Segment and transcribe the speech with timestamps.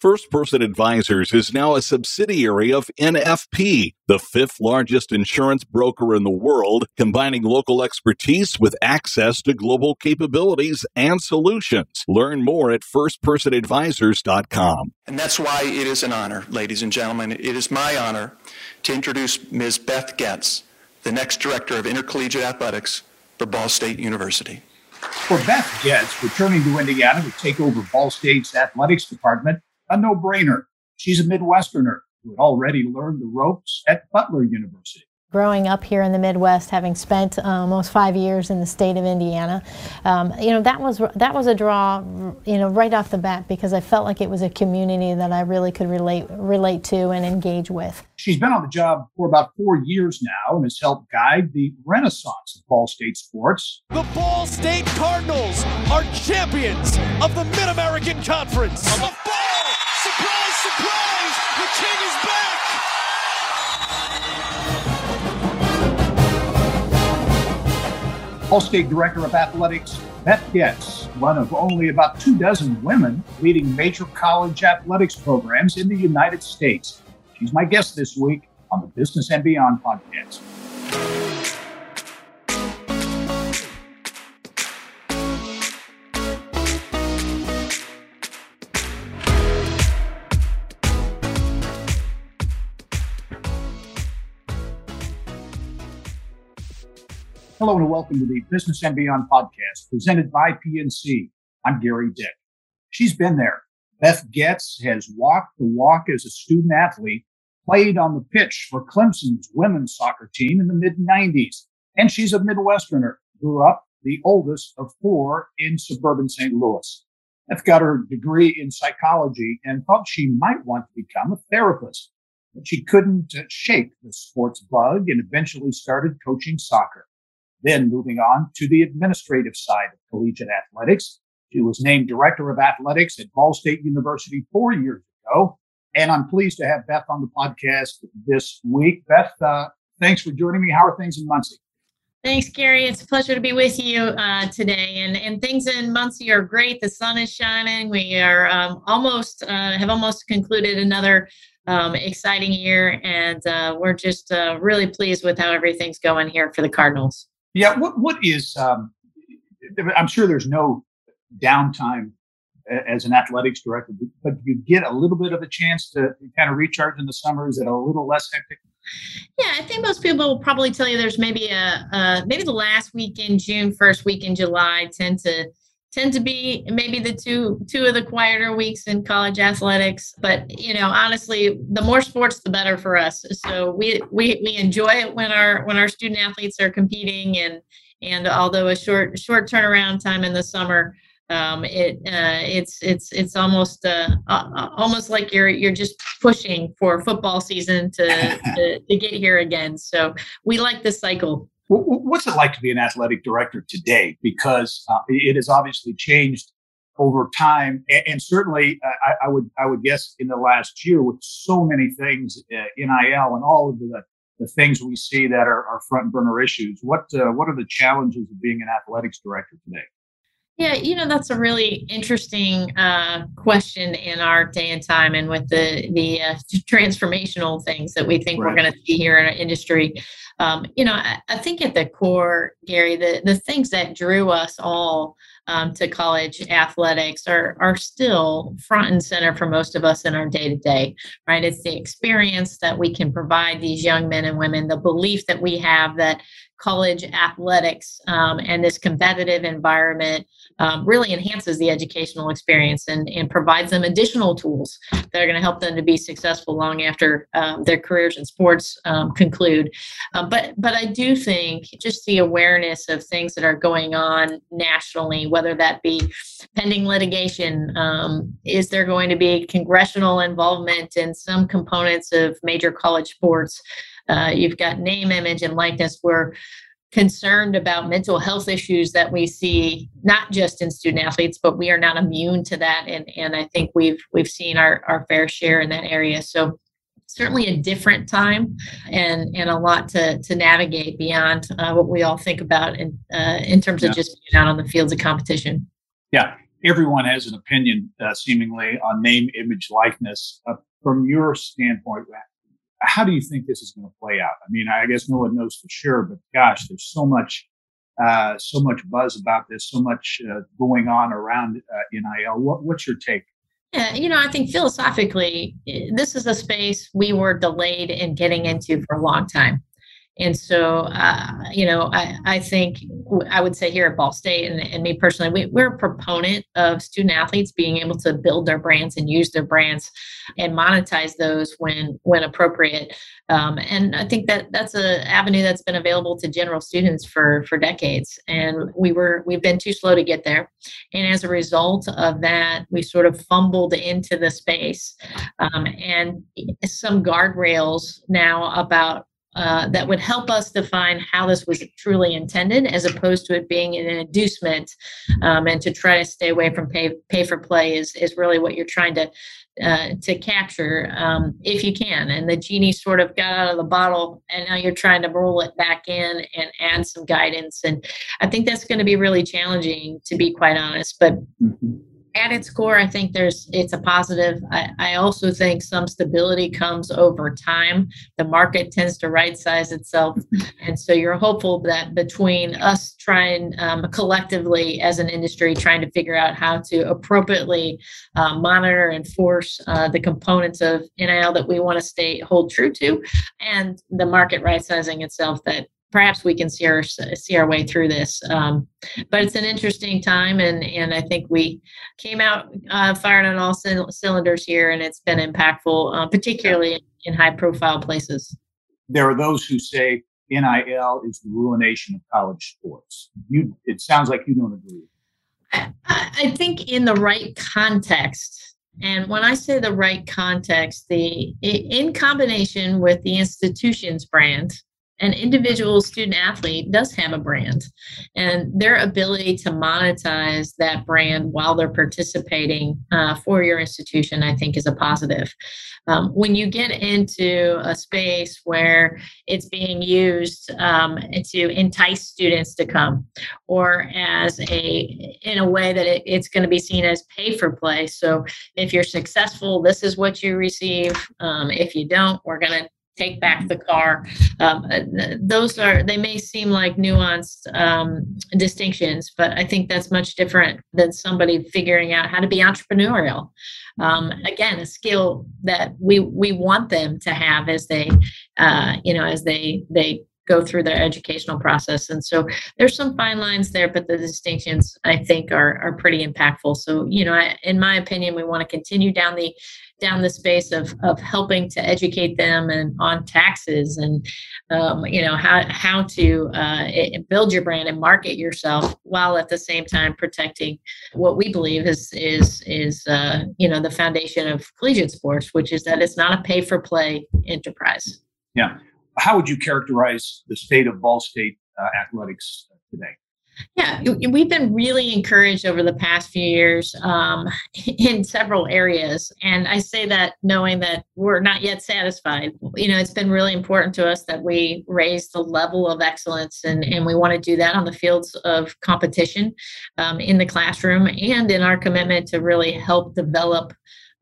[0.00, 6.22] First Person Advisors is now a subsidiary of NFP, the fifth largest insurance broker in
[6.22, 12.04] the world, combining local expertise with access to global capabilities and solutions.
[12.06, 14.92] Learn more at firstpersonadvisors.com.
[15.08, 17.32] And that's why it is an honor, ladies and gentlemen.
[17.32, 18.36] It is my honor
[18.84, 19.78] to introduce Ms.
[19.78, 20.62] Beth Goetz,
[21.02, 23.02] the next director of intercollegiate athletics
[23.36, 24.62] for Ball State University.
[24.92, 29.60] For Beth Goetz, returning to Indiana to take over Ball State's athletics department,
[29.90, 30.64] a no brainer.
[30.96, 36.00] She's a Midwesterner who had already learned the ropes at Butler University growing up here
[36.00, 39.62] in the Midwest, having spent uh, almost five years in the state of Indiana,
[40.04, 42.00] um, you know that was that was a draw,
[42.46, 45.32] you know, right off the bat because I felt like it was a community that
[45.32, 48.06] I really could relate relate to and engage with.
[48.16, 51.74] She's been on the job for about four years now and has helped guide the
[51.84, 53.82] renaissance of Ball State sports.
[53.90, 58.90] The Ball State Cardinals are champions of the Mid American Conference.
[58.94, 59.64] On the ball,
[60.02, 62.58] surprise, surprise, the king is back.
[68.50, 73.76] Ball State Director of Athletics, Beth Goetz, one of only about two dozen women leading
[73.76, 77.02] major college athletics programs in the United States.
[77.38, 81.17] She's my guest this week on the Business and Beyond podcast.
[97.58, 101.28] Hello and welcome to the Business and Beyond podcast presented by PNC.
[101.66, 102.36] I'm Gary Dick.
[102.90, 103.62] She's been there.
[104.00, 107.24] Beth Goetz has walked the walk as a student athlete,
[107.68, 111.64] played on the pitch for Clemson's women's soccer team in the mid 90s,
[111.96, 116.52] and she's a Midwesterner, grew up the oldest of four in suburban St.
[116.52, 117.04] Louis.
[117.48, 122.12] Beth got her degree in psychology and thought she might want to become a therapist,
[122.54, 127.07] but she couldn't shake the sports bug and eventually started coaching soccer.
[127.62, 131.20] Then moving on to the administrative side of collegiate athletics.
[131.52, 135.58] She was named director of athletics at Ball State University four years ago.
[135.94, 139.04] And I'm pleased to have Beth on the podcast this week.
[139.06, 139.68] Beth, uh,
[139.98, 140.70] thanks for joining me.
[140.70, 141.56] How are things in Muncie?
[142.24, 142.84] Thanks, Gary.
[142.84, 144.96] It's a pleasure to be with you uh, today.
[144.96, 146.80] And, and things in Muncie are great.
[146.80, 147.88] The sun is shining.
[147.88, 151.28] We are um, almost uh, have almost concluded another
[151.68, 156.52] um, exciting year, and uh, we're just uh, really pleased with how everything's going here
[156.52, 157.28] for the Cardinals.
[157.54, 157.78] Yeah.
[157.78, 158.56] What What is?
[158.56, 158.92] Um,
[159.96, 160.84] I'm sure there's no
[161.42, 162.12] downtime
[162.86, 163.92] as an athletics director,
[164.22, 167.12] but you get a little bit of a chance to kind of recharge in the
[167.12, 167.48] summer.
[167.48, 168.58] Is it a little less hectic?
[169.38, 172.52] Yeah, I think most people will probably tell you there's maybe a uh, maybe the
[172.52, 175.50] last week in June, first week in July tend to
[175.92, 180.44] tend to be maybe the two two of the quieter weeks in college athletics but
[180.60, 183.24] you know honestly the more sports the better for us.
[183.46, 187.60] So we we, we enjoy it when our when our student athletes are competing and
[188.02, 190.94] and although a short short turnaround time in the summer
[191.30, 196.74] um, it uh, it's it's it's almost uh, uh, almost like you're you're just pushing
[196.78, 198.06] for football season to,
[198.56, 199.76] to to get here again.
[199.76, 204.16] So we like this cycle What's it like to be an athletic director today?
[204.22, 206.50] Because uh, it has obviously changed
[206.96, 211.00] over time, and, certainly uh, I, I, would I would guess in the last year
[211.02, 214.02] with so many things, uh, NIL and all of the
[214.38, 216.80] the things we see that are, are front burner issues.
[216.82, 219.84] What uh, what are the challenges of being an athletics director today?
[220.58, 225.28] Yeah, you know that's a really interesting uh, question in our day and time, and
[225.28, 226.34] with the the uh,
[226.68, 228.50] transformational things that we think right.
[228.50, 229.94] we're going to see here in our industry.
[230.40, 234.30] Um, you know, I, I, think at the core, Gary, the the things that drew
[234.30, 235.16] us all
[235.48, 240.14] um, to college athletics are are still front and center for most of us in
[240.14, 240.94] our day to day.
[241.26, 241.42] Right?
[241.42, 245.42] It's the experience that we can provide these young men and women, the belief that
[245.42, 246.22] we have that
[246.58, 250.26] college athletics um, and this competitive environment
[250.58, 255.34] um, really enhances the educational experience and, and provides them additional tools that are going
[255.34, 259.70] to help them to be successful long after um, their careers in sports um, conclude.
[260.14, 264.40] Um, but but I do think just the awareness of things that are going on
[264.50, 266.12] nationally, whether that be
[266.56, 272.72] pending litigation, um, is there going to be congressional involvement in some components of major
[272.72, 273.62] college sports?
[274.08, 276.00] Uh, you've got name, image, and likeness.
[276.02, 276.32] We're
[276.90, 281.70] concerned about mental health issues that we see not just in student athletes but we
[281.70, 285.28] are not immune to that and and i think we've we've seen our our fair
[285.28, 286.58] share in that area so
[287.18, 288.56] certainly a different time
[288.90, 292.98] and and a lot to to navigate beyond uh, what we all think about in
[293.12, 293.90] uh, in terms yeah.
[293.90, 295.68] of just being out on the fields of competition
[296.12, 296.34] yeah
[296.64, 300.40] everyone has an opinion, uh, seemingly, on name, image, likeness.
[300.46, 302.06] Uh, from your standpoint,
[302.80, 304.34] how do you think this is going to play out?
[304.42, 307.48] I mean, I guess no one knows for sure, but gosh, there's so much,
[308.02, 312.38] uh, so much buzz about this, so much uh, going on around uh, NIL.
[312.38, 313.24] What, what's your take?
[313.72, 318.14] Yeah, you know, I think philosophically, eh, this is a space we were delayed in
[318.14, 319.62] getting into for a long time.
[320.18, 322.78] And so, uh, you know, I, I think
[323.30, 326.44] I would say here at Ball State, and, and me personally, we, we're a proponent
[326.56, 329.90] of student athletes being able to build their brands and use their brands
[330.36, 332.96] and monetize those when when appropriate.
[333.28, 337.44] Um, and I think that that's an avenue that's been available to general students for
[337.48, 338.18] for decades.
[338.26, 340.50] And we were we've been too slow to get there.
[340.92, 344.96] And as a result of that, we sort of fumbled into the space.
[345.38, 346.22] Um, and
[346.64, 352.66] some guardrails now about uh, that would help us define how this was truly intended
[352.66, 354.74] as opposed to it being an inducement
[355.22, 358.38] um, and to try to stay away from pay, pay for play is, is really
[358.38, 359.10] what you're trying to
[359.60, 362.10] uh, to capture um, if you can.
[362.10, 365.08] And the genie sort of got out of the bottle and now you're trying to
[365.08, 367.62] roll it back in and add some guidance.
[367.64, 367.84] And
[368.20, 371.87] i think that's going to be really challenging to be quite honest but mm-hmm
[372.18, 374.42] at its core, I think there's it's a positive.
[374.50, 377.88] I, I, also think some stability comes over time.
[378.16, 380.18] The market tends to right size itself,
[380.60, 385.90] and so you're hopeful that between us trying um, collectively as an industry trying to
[385.92, 387.78] figure out how to appropriately
[388.16, 392.50] uh, monitor and force uh, the components of NIL that we want to stay hold
[392.50, 393.02] true to,
[393.40, 397.64] and the market right sizing itself that perhaps we can see our see our way
[397.64, 398.22] through this.
[398.30, 398.66] Um,
[399.10, 401.60] but it's an interesting time, and and I think we
[401.96, 406.84] came out uh, firing on all c- cylinders here, and it's been impactful, uh, particularly
[407.04, 408.36] in high profile places.
[408.88, 413.10] There are those who say NIL is the ruination of college sports.
[413.28, 414.84] You, it sounds like you don't agree.
[415.52, 418.44] I, I think in the right context.
[418.80, 424.52] And when I say the right context, the in combination with the institution's brand,
[425.00, 427.64] an individual student athlete does have a brand
[428.16, 434.34] and their ability to monetize that brand while they're participating uh, for your institution i
[434.34, 435.34] think is a positive.
[435.86, 440.98] Um, when you get into a space where it's being used um,
[441.32, 443.06] to entice students to come
[443.46, 447.36] or as a in a way that it, it's going to be seen as pay
[447.36, 447.86] for play.
[447.86, 448.24] So
[448.56, 450.94] if you're successful this is what you receive.
[451.20, 452.68] Um, if you don't we're going to
[452.98, 454.04] take back the car.
[454.40, 454.80] Um, uh,
[455.20, 460.60] those are they may seem like nuanced um, distinctions, but I think that's much different
[460.72, 463.30] than somebody figuring out how to be entrepreneurial.
[463.80, 467.90] Um, again, a skill that we we want them to have as they
[468.36, 471.88] uh, you know as they they go through their educational process.
[471.88, 472.28] And so
[472.58, 476.56] there's some fine lines there, but the distinctions I think are are pretty impactful.
[476.56, 479.34] So you know, I, in my opinion, we want to continue down the
[479.80, 484.06] down the space of of helping to educate them and on taxes and
[484.50, 486.68] um, you know how how to uh,
[487.08, 490.58] build your brand and market yourself while at the same time protecting
[490.94, 495.52] what we believe is is is uh, you know the foundation of collegiate sports, which
[495.52, 498.00] is that it's not a pay for play enterprise.
[498.34, 498.58] Yeah,
[498.98, 502.96] how would you characterize the state of Ball State uh, athletics today?
[503.56, 507.28] Yeah, we've been really encouraged over the past few years um,
[507.66, 509.12] in several areas.
[509.22, 512.32] And I say that knowing that we're not yet satisfied.
[512.56, 516.44] You know, it's been really important to us that we raise the level of excellence,
[516.44, 519.34] and, and we want to do that on the fields of competition
[519.76, 523.52] um, in the classroom and in our commitment to really help develop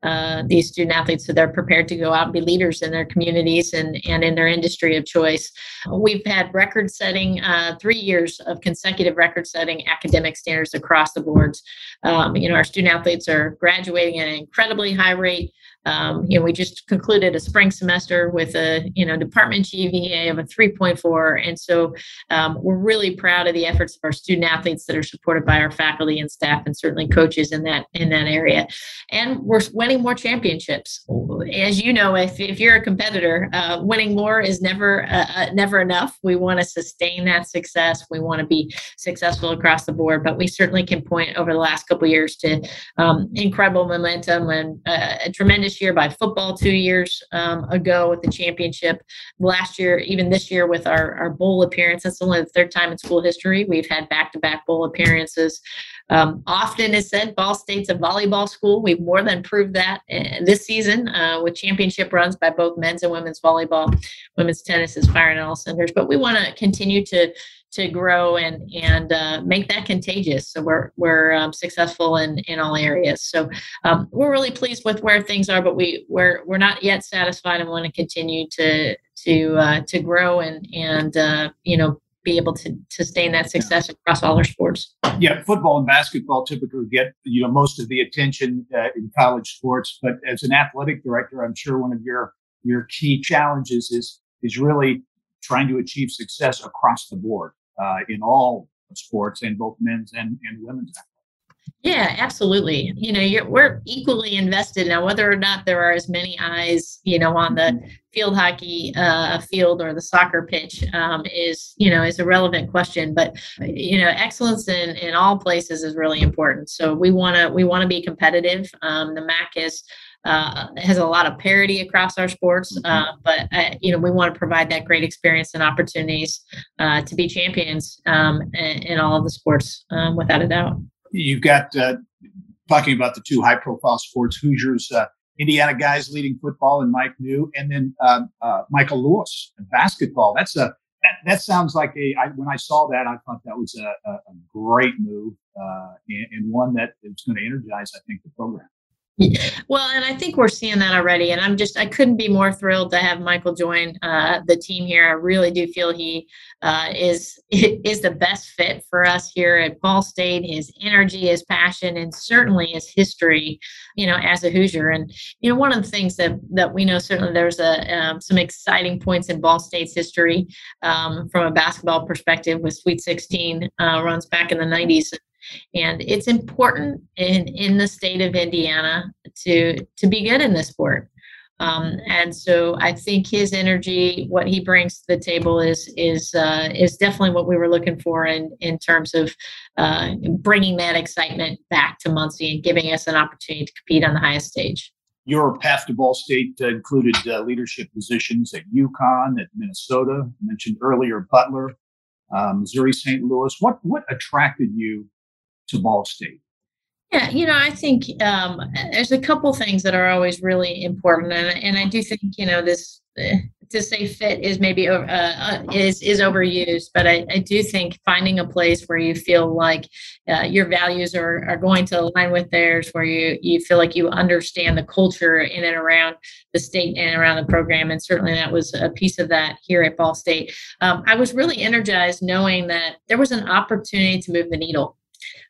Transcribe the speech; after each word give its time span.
uh, 0.03 0.43
these 0.47 0.69
student 0.69 0.95
athletes 0.95 1.25
so 1.25 1.33
they're 1.33 1.47
prepared 1.47 1.87
to 1.87 1.95
go 1.95 2.13
out 2.13 2.25
and 2.25 2.33
be 2.33 2.41
leaders 2.41 2.81
in 2.81 2.91
their 2.91 3.05
communities 3.05 3.73
and, 3.73 3.99
and 4.07 4.23
in 4.23 4.35
their 4.35 4.47
industry 4.47 4.95
of 4.95 5.05
choice. 5.05 5.51
We've 5.91 6.25
had 6.25 6.53
record 6.53 6.91
setting, 6.91 7.41
uh, 7.41 7.77
three 7.81 7.97
years 7.97 8.39
of 8.41 8.61
consecutive 8.61 9.17
record 9.17 9.47
setting 9.47 9.87
academic 9.87 10.37
standards 10.37 10.73
across 10.73 11.13
the 11.13 11.21
boards. 11.21 11.63
Um, 12.03 12.35
you 12.35 12.47
know, 12.47 12.55
our 12.55 12.63
student 12.63 12.93
athletes 12.93 13.27
are 13.27 13.51
graduating 13.59 14.19
at 14.19 14.27
an 14.27 14.35
incredibly 14.35 14.93
high 14.93 15.11
rate. 15.11 15.51
Um, 15.87 16.25
you 16.27 16.37
know, 16.37 16.43
we 16.43 16.51
just 16.51 16.85
concluded 16.87 17.33
a 17.33 17.39
spring 17.39 17.71
semester 17.71 18.29
with 18.29 18.55
a 18.55 18.91
you 18.93 19.05
know 19.05 19.15
department 19.15 19.65
GPA 19.65 20.29
of 20.29 20.37
a 20.37 20.43
3.4, 20.43 21.47
and 21.47 21.57
so 21.57 21.95
um, 22.29 22.57
we're 22.61 22.75
really 22.75 23.15
proud 23.15 23.47
of 23.47 23.53
the 23.53 23.65
efforts 23.65 23.95
of 23.95 24.01
our 24.03 24.11
student 24.11 24.45
athletes 24.45 24.85
that 24.85 24.97
are 24.97 25.03
supported 25.03 25.45
by 25.45 25.61
our 25.61 25.71
faculty 25.71 26.19
and 26.19 26.29
staff, 26.29 26.63
and 26.65 26.77
certainly 26.77 27.07
coaches 27.07 27.53
in 27.53 27.63
that 27.63 27.85
in 27.93 28.09
that 28.09 28.27
area. 28.27 28.67
And 29.11 29.39
we're 29.39 29.61
winning 29.73 30.01
more 30.01 30.13
championships. 30.13 31.05
As 31.53 31.81
you 31.81 31.93
know, 31.93 32.15
if, 32.15 32.37
if 32.39 32.59
you're 32.59 32.75
a 32.75 32.83
competitor, 32.83 33.49
uh, 33.53 33.79
winning 33.81 34.13
more 34.13 34.41
is 34.41 34.61
never 34.61 35.05
uh, 35.05 35.25
uh 35.35 35.53
never 35.53 35.79
enough. 35.79 36.17
We 36.21 36.35
want 36.35 36.59
to 36.59 36.65
sustain 36.65 37.23
that 37.25 37.47
success. 37.47 38.05
We 38.11 38.19
want 38.19 38.41
to 38.41 38.45
be 38.45 38.75
successful 38.97 39.51
across 39.51 39.85
the 39.85 39.93
board, 39.93 40.25
but 40.25 40.37
we 40.37 40.47
certainly 40.47 40.85
can 40.85 41.01
point 41.01 41.37
over 41.37 41.53
the 41.53 41.59
last 41.59 41.87
couple 41.87 42.09
years 42.09 42.35
to 42.37 42.61
um, 42.97 43.29
incredible 43.35 43.87
momentum 43.87 44.49
and 44.49 44.81
uh, 44.85 45.15
a 45.23 45.31
tremendous 45.31 45.76
year 45.81 45.93
by 45.93 46.09
football 46.09 46.55
two 46.55 46.75
years 46.75 47.23
um, 47.31 47.63
ago 47.69 48.09
with 48.09 48.21
the 48.21 48.31
championship. 48.31 49.01
Last 49.39 49.79
year, 49.79 49.99
even 49.99 50.29
this 50.29 50.49
year 50.51 50.67
with 50.67 50.87
our, 50.87 51.13
our 51.15 51.29
bowl 51.29 51.63
appearance, 51.63 52.03
that's 52.03 52.21
only 52.21 52.41
the 52.41 52.47
third 52.47 52.71
time 52.71 52.91
in 52.91 52.97
school 52.97 53.21
history 53.21 53.65
we've 53.65 53.89
had 53.89 54.09
back 54.09 54.31
to 54.33 54.39
back 54.39 54.65
bowl 54.65 54.85
appearances. 54.85 55.61
Um, 56.09 56.41
often 56.47 56.93
is 56.93 57.09
said 57.09 57.35
Ball 57.35 57.53
State's 57.53 57.89
a 57.89 57.95
volleyball 57.95 58.47
school. 58.47 58.81
We've 58.81 58.99
more 59.01 59.21
than 59.21 59.43
proved 59.43 59.73
that 59.73 60.01
uh, 60.09 60.43
this 60.45 60.65
season 60.65 61.09
uh, 61.09 61.41
with 61.43 61.55
championship 61.55 62.13
runs 62.13 62.35
by 62.35 62.49
both 62.49 62.77
men's 62.77 63.03
and 63.03 63.11
women's 63.11 63.41
volleyball. 63.41 63.93
Women's 64.37 64.61
tennis 64.61 64.95
is 64.95 65.07
firing 65.07 65.39
all 65.39 65.55
cylinders, 65.55 65.91
but 65.93 66.07
we 66.07 66.15
want 66.15 66.37
to 66.37 66.53
continue 66.55 67.05
to 67.05 67.33
to 67.71 67.87
grow 67.87 68.37
and 68.37 68.71
and 68.73 69.11
uh, 69.11 69.41
make 69.41 69.67
that 69.69 69.85
contagious. 69.85 70.49
So 70.49 70.61
we're 70.61 70.91
we're 70.97 71.33
um, 71.33 71.53
successful 71.53 72.17
in 72.17 72.39
in 72.39 72.59
all 72.59 72.75
areas. 72.75 73.21
So 73.23 73.49
um, 73.83 74.07
we're 74.11 74.31
really 74.31 74.51
pleased 74.51 74.83
with 74.85 75.01
where 75.01 75.21
things 75.21 75.49
are, 75.49 75.61
but 75.61 75.75
we 75.75 76.05
we're 76.09 76.43
we're 76.45 76.57
not 76.57 76.83
yet 76.83 77.03
satisfied 77.03 77.61
and 77.61 77.69
want 77.69 77.85
to 77.85 77.91
continue 77.91 78.47
to 78.51 78.95
to 79.25 79.55
uh, 79.57 79.81
to 79.87 79.99
grow 79.99 80.39
and 80.39 80.67
and 80.73 81.17
uh, 81.17 81.49
you 81.63 81.77
know 81.77 82.01
be 82.23 82.35
able 82.35 82.53
to 82.53 82.77
sustain 82.89 83.31
that 83.31 83.49
success 83.49 83.87
across 83.87 84.21
all 84.21 84.37
our 84.37 84.43
sports. 84.43 84.93
Yeah, 85.17 85.41
football 85.43 85.77
and 85.77 85.87
basketball 85.87 86.45
typically 86.45 86.85
get 86.91 87.13
you 87.23 87.41
know 87.41 87.51
most 87.51 87.79
of 87.79 87.87
the 87.89 88.01
attention 88.01 88.65
uh, 88.75 88.89
in 88.95 89.11
college 89.17 89.55
sports, 89.55 89.97
but 90.01 90.13
as 90.27 90.43
an 90.43 90.51
athletic 90.51 91.03
director, 91.03 91.43
I'm 91.43 91.55
sure 91.55 91.77
one 91.77 91.93
of 91.93 92.01
your 92.01 92.33
your 92.63 92.87
key 92.89 93.21
challenges 93.21 93.91
is 93.91 94.19
is 94.43 94.57
really 94.57 95.03
trying 95.47 95.67
to 95.69 95.77
achieve 95.77 96.11
success 96.11 96.63
across 96.65 97.07
the 97.07 97.15
board 97.15 97.53
uh, 97.81 97.99
in 98.09 98.21
all 98.21 98.67
sports, 98.93 99.43
in 99.43 99.55
both 99.57 99.77
men's 99.79 100.11
and, 100.13 100.37
and 100.43 100.65
women's. 100.65 100.91
Yeah, 101.83 102.15
absolutely. 102.17 102.93
You 102.95 103.13
know, 103.13 103.45
we're 103.45 103.81
equally 103.85 104.35
invested 104.35 104.87
now. 104.87 105.05
Whether 105.05 105.31
or 105.31 105.35
not 105.35 105.65
there 105.65 105.83
are 105.83 105.91
as 105.91 106.09
many 106.09 106.37
eyes, 106.39 106.99
you 107.03 107.19
know, 107.19 107.37
on 107.37 107.55
the 107.55 107.61
mm-hmm. 107.61 107.87
field 108.13 108.35
hockey 108.35 108.93
uh, 108.95 109.39
field 109.41 109.81
or 109.81 109.93
the 109.93 110.01
soccer 110.01 110.47
pitch 110.49 110.83
um, 110.93 111.23
is, 111.25 111.73
you 111.77 111.89
know, 111.89 112.03
is 112.03 112.19
a 112.19 112.25
relevant 112.25 112.71
question. 112.71 113.13
But 113.13 113.35
you 113.59 113.99
know, 113.99 114.07
excellence 114.07 114.67
in 114.67 114.95
in 114.97 115.13
all 115.13 115.37
places 115.37 115.83
is 115.83 115.95
really 115.95 116.21
important. 116.21 116.69
So 116.69 116.93
we 116.93 117.11
want 117.11 117.35
to 117.37 117.49
we 117.49 117.63
want 117.63 117.83
to 117.83 117.87
be 117.87 118.01
competitive. 118.01 118.69
Um, 118.81 119.13
the 119.13 119.21
MAC 119.21 119.51
is 119.55 119.83
uh, 120.27 120.67
has 120.75 120.97
a 120.97 121.05
lot 121.05 121.25
of 121.25 121.37
parity 121.39 121.79
across 121.79 122.17
our 122.17 122.27
sports, 122.27 122.77
mm-hmm. 122.77 122.85
uh, 122.85 123.13
but 123.23 123.47
uh, 123.53 123.75
you 123.79 123.91
know 123.91 123.97
we 123.97 124.11
want 124.11 124.33
to 124.33 124.37
provide 124.37 124.69
that 124.69 124.83
great 124.83 125.03
experience 125.03 125.53
and 125.53 125.63
opportunities 125.63 126.41
uh, 126.79 127.01
to 127.03 127.15
be 127.15 127.27
champions 127.27 128.01
um, 128.05 128.41
in, 128.53 128.83
in, 128.83 128.99
all 128.99 129.15
of 129.15 129.23
the 129.23 129.29
sports, 129.29 129.85
um, 129.89 130.17
without 130.17 130.41
a 130.41 130.47
doubt. 130.47 130.75
You've 131.11 131.41
got 131.41 131.73
uh, 131.77 131.95
talking 132.67 132.93
about 132.93 133.15
the 133.15 133.21
two 133.25 133.41
high-profile 133.41 133.99
sports: 133.99 134.37
Hoosiers, 134.37 134.91
uh, 134.91 135.05
Indiana 135.39 135.73
guys 135.73 136.11
leading 136.11 136.37
football, 136.41 136.81
and 136.81 136.91
Mike 136.91 137.13
Neu, 137.21 137.49
and 137.55 137.71
then 137.71 137.95
um, 138.05 138.29
Michael 138.69 139.01
Lewis 139.01 139.53
basketball. 139.71 140.33
That's 140.35 140.57
a 140.57 140.75
that, 141.03 141.13
that 141.25 141.41
sounds 141.41 141.73
like 141.73 141.93
a. 141.95 142.15
I, 142.19 142.27
when 142.35 142.49
I 142.49 142.57
saw 142.57 142.89
that, 142.89 143.07
I 143.07 143.15
thought 143.25 143.39
that 143.45 143.57
was 143.57 143.79
a, 143.79 144.09
a, 144.09 144.13
a 144.13 144.35
great 144.53 144.95
move 144.99 145.35
and, 145.55 146.27
and 146.31 146.51
one 146.51 146.73
that 146.73 146.95
is 147.01 147.23
going 147.25 147.37
to 147.37 147.45
energize, 147.45 147.93
I 147.95 147.99
think, 148.05 148.23
the 148.23 148.29
program. 148.35 148.67
Well, 149.67 149.89
and 149.89 150.05
I 150.05 150.13
think 150.13 150.37
we're 150.37 150.47
seeing 150.47 150.77
that 150.77 150.95
already. 150.95 151.31
And 151.31 151.41
I'm 151.41 151.57
just, 151.57 151.77
I 151.77 151.87
couldn't 151.87 152.17
be 152.17 152.29
more 152.29 152.53
thrilled 152.53 152.91
to 152.91 152.97
have 152.97 153.19
Michael 153.19 153.55
join 153.55 153.97
uh, 154.03 154.41
the 154.45 154.55
team 154.55 154.85
here. 154.85 155.07
I 155.07 155.13
really 155.13 155.49
do 155.49 155.65
feel 155.67 155.91
he 155.91 156.27
uh, 156.61 156.91
is 156.95 157.39
is 157.51 158.01
the 158.01 158.11
best 158.11 158.49
fit 158.49 158.83
for 158.89 159.05
us 159.05 159.31
here 159.33 159.57
at 159.57 159.81
Ball 159.81 160.03
State. 160.03 160.45
His 160.45 160.71
energy, 160.81 161.27
his 161.27 161.43
passion, 161.43 161.97
and 161.97 162.13
certainly 162.13 162.67
his 162.67 162.87
history, 162.89 163.59
you 163.95 164.05
know, 164.05 164.17
as 164.17 164.43
a 164.43 164.51
Hoosier. 164.51 164.89
And 164.89 165.11
you 165.39 165.49
know, 165.49 165.57
one 165.57 165.73
of 165.73 165.83
the 165.83 165.89
things 165.89 166.15
that 166.17 166.39
that 166.51 166.73
we 166.73 166.85
know 166.85 166.99
certainly 166.99 167.33
there's 167.33 167.59
a 167.59 167.91
um, 167.95 168.21
some 168.21 168.37
exciting 168.37 168.99
points 168.99 169.29
in 169.29 169.41
Ball 169.41 169.59
State's 169.59 169.95
history 169.95 170.47
um, 170.83 171.27
from 171.29 171.47
a 171.47 171.51
basketball 171.51 172.05
perspective 172.05 172.59
with 172.61 172.75
Sweet 172.75 173.01
16 173.01 173.67
uh, 173.79 174.01
runs 174.03 174.27
back 174.27 174.51
in 174.51 174.59
the 174.59 174.63
90s 174.63 175.11
and 175.73 176.01
it's 176.01 176.27
important 176.27 177.01
in 177.15 177.47
in 177.47 177.77
the 177.77 177.87
state 177.87 178.21
of 178.21 178.35
Indiana 178.35 179.13
to 179.43 179.77
to 179.97 180.07
be 180.07 180.27
good 180.27 180.41
in 180.41 180.53
this 180.53 180.69
sport. 180.69 181.09
Um, 181.59 181.99
and 182.05 182.35
so 182.35 182.75
I 182.79 182.93
think 182.93 183.27
his 183.27 183.51
energy, 183.51 184.27
what 184.29 184.47
he 184.47 184.59
brings 184.59 184.99
to 184.99 185.05
the 185.07 185.19
table, 185.19 185.59
is 185.59 185.91
is 185.97 186.33
uh, 186.35 186.69
is 186.73 186.97
definitely 186.97 187.31
what 187.31 187.47
we 187.47 187.57
were 187.57 187.69
looking 187.69 187.99
for 187.99 188.25
in 188.25 188.55
in 188.59 188.77
terms 188.77 189.15
of 189.15 189.35
uh, 189.77 190.15
bringing 190.39 190.77
that 190.77 190.95
excitement 190.95 191.59
back 191.69 191.97
to 191.99 192.11
Muncie 192.11 192.55
and 192.55 192.63
giving 192.63 192.93
us 192.93 193.07
an 193.07 193.15
opportunity 193.15 193.65
to 193.65 193.73
compete 193.73 194.03
on 194.03 194.13
the 194.13 194.19
highest 194.19 194.51
stage. 194.51 194.93
Your 195.25 195.57
path 195.57 195.85
to 195.87 195.93
Ball 195.93 196.13
State 196.13 196.53
uh, 196.61 196.67
included 196.67 197.15
uh, 197.27 197.41
leadership 197.41 197.91
positions 197.91 198.53
at 198.53 198.63
UConn, 198.73 199.41
at 199.41 199.47
Minnesota. 199.55 200.29
mentioned 200.41 200.77
earlier 200.81 201.27
Butler, 201.31 201.75
um, 202.35 202.61
Missouri 202.61 202.93
St. 202.93 203.23
Louis. 203.23 203.55
What 203.59 203.79
what 203.81 204.03
attracted 204.09 204.69
you 204.75 205.07
to 205.69 205.79
Ball 205.79 206.05
State? 206.05 206.41
Yeah, 207.11 207.29
you 207.29 207.45
know, 207.45 207.55
I 207.55 207.69
think 207.69 208.21
um, 208.21 208.59
there's 208.91 209.13
a 209.13 209.19
couple 209.19 209.53
things 209.53 209.81
that 209.83 209.95
are 209.95 210.09
always 210.09 210.41
really 210.41 210.83
important, 210.83 211.31
and, 211.31 211.63
and 211.63 211.77
I 211.77 211.85
do 211.87 212.03
think 212.03 212.21
you 212.37 212.45
know 212.45 212.61
this 212.61 213.01
uh, 213.17 213.37
to 213.69 213.81
say 213.81 214.07
fit 214.07 214.43
is 214.43 214.59
maybe 214.59 214.87
uh, 214.87 214.99
uh, 214.99 215.63
is 215.73 216.01
is 216.01 216.19
overused, 216.19 216.89
but 216.93 217.07
I, 217.07 217.25
I 217.29 217.39
do 217.39 217.63
think 217.63 217.99
finding 218.05 218.39
a 218.39 218.47
place 218.47 218.85
where 218.85 218.97
you 218.97 219.15
feel 219.15 219.53
like 219.53 219.87
uh, 220.27 220.41
your 220.41 220.67
values 220.67 221.15
are 221.15 221.45
are 221.47 221.57
going 221.57 221.85
to 221.85 222.01
align 222.01 222.31
with 222.31 222.49
theirs, 222.51 222.89
where 222.91 223.03
you 223.03 223.37
you 223.41 223.59
feel 223.61 223.77
like 223.77 223.95
you 223.95 224.09
understand 224.09 224.77
the 224.77 224.83
culture 224.83 225.39
in 225.39 225.63
and 225.63 225.75
around 225.75 226.15
the 226.53 226.59
state 226.59 226.97
and 226.97 227.19
around 227.19 227.37
the 227.37 227.49
program, 227.49 227.89
and 227.91 228.03
certainly 228.03 228.33
that 228.33 228.51
was 228.51 228.73
a 228.73 228.89
piece 228.89 229.19
of 229.19 229.29
that 229.29 229.57
here 229.61 229.81
at 229.83 229.97
Ball 229.97 230.15
State. 230.15 230.53
Um, 230.81 231.03
I 231.07 231.15
was 231.15 231.33
really 231.33 231.59
energized 231.59 232.21
knowing 232.21 232.67
that 232.67 232.97
there 233.07 233.17
was 233.17 233.31
an 233.31 233.47
opportunity 233.47 234.19
to 234.19 234.31
move 234.31 234.49
the 234.49 234.57
needle 234.57 234.96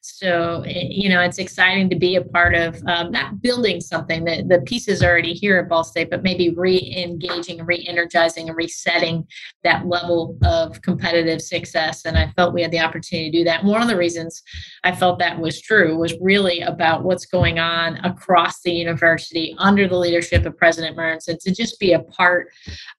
so, 0.01 0.63
eh, 0.65 0.87
you 0.89 1.09
know, 1.09 1.21
it's 1.21 1.37
exciting 1.37 1.89
to 1.89 1.95
be 1.95 2.15
a 2.15 2.23
part 2.23 2.55
of 2.55 2.81
um, 2.87 3.11
not 3.11 3.41
building 3.41 3.81
something 3.81 4.23
that 4.25 4.47
the 4.47 4.61
pieces 4.61 5.03
are 5.03 5.09
already 5.09 5.33
here 5.33 5.57
at 5.57 5.69
Ball 5.69 5.83
State, 5.83 6.09
but 6.09 6.23
maybe 6.23 6.53
re-engaging, 6.55 7.65
re-energizing, 7.65 8.47
and 8.47 8.57
resetting 8.57 9.27
that 9.63 9.85
level 9.85 10.37
of 10.43 10.81
competitive 10.81 11.41
success. 11.41 12.05
And 12.05 12.17
I 12.17 12.31
felt 12.35 12.53
we 12.53 12.61
had 12.61 12.71
the 12.71 12.79
opportunity 12.79 13.31
to 13.31 13.37
do 13.39 13.43
that. 13.45 13.63
One 13.63 13.81
of 13.81 13.87
the 13.87 13.97
reasons 13.97 14.41
I 14.83 14.95
felt 14.95 15.19
that 15.19 15.39
was 15.39 15.61
true 15.61 15.97
was 15.97 16.15
really 16.21 16.61
about 16.61 17.03
what's 17.03 17.25
going 17.25 17.59
on 17.59 17.97
across 18.05 18.61
the 18.61 18.71
university 18.71 19.55
under 19.57 19.87
the 19.87 19.97
leadership 19.97 20.45
of 20.45 20.57
President 20.57 20.95
Mearns, 20.95 21.27
and 21.27 21.39
to 21.41 21.53
just 21.53 21.79
be 21.79 21.93
a 21.93 21.99
part 21.99 22.49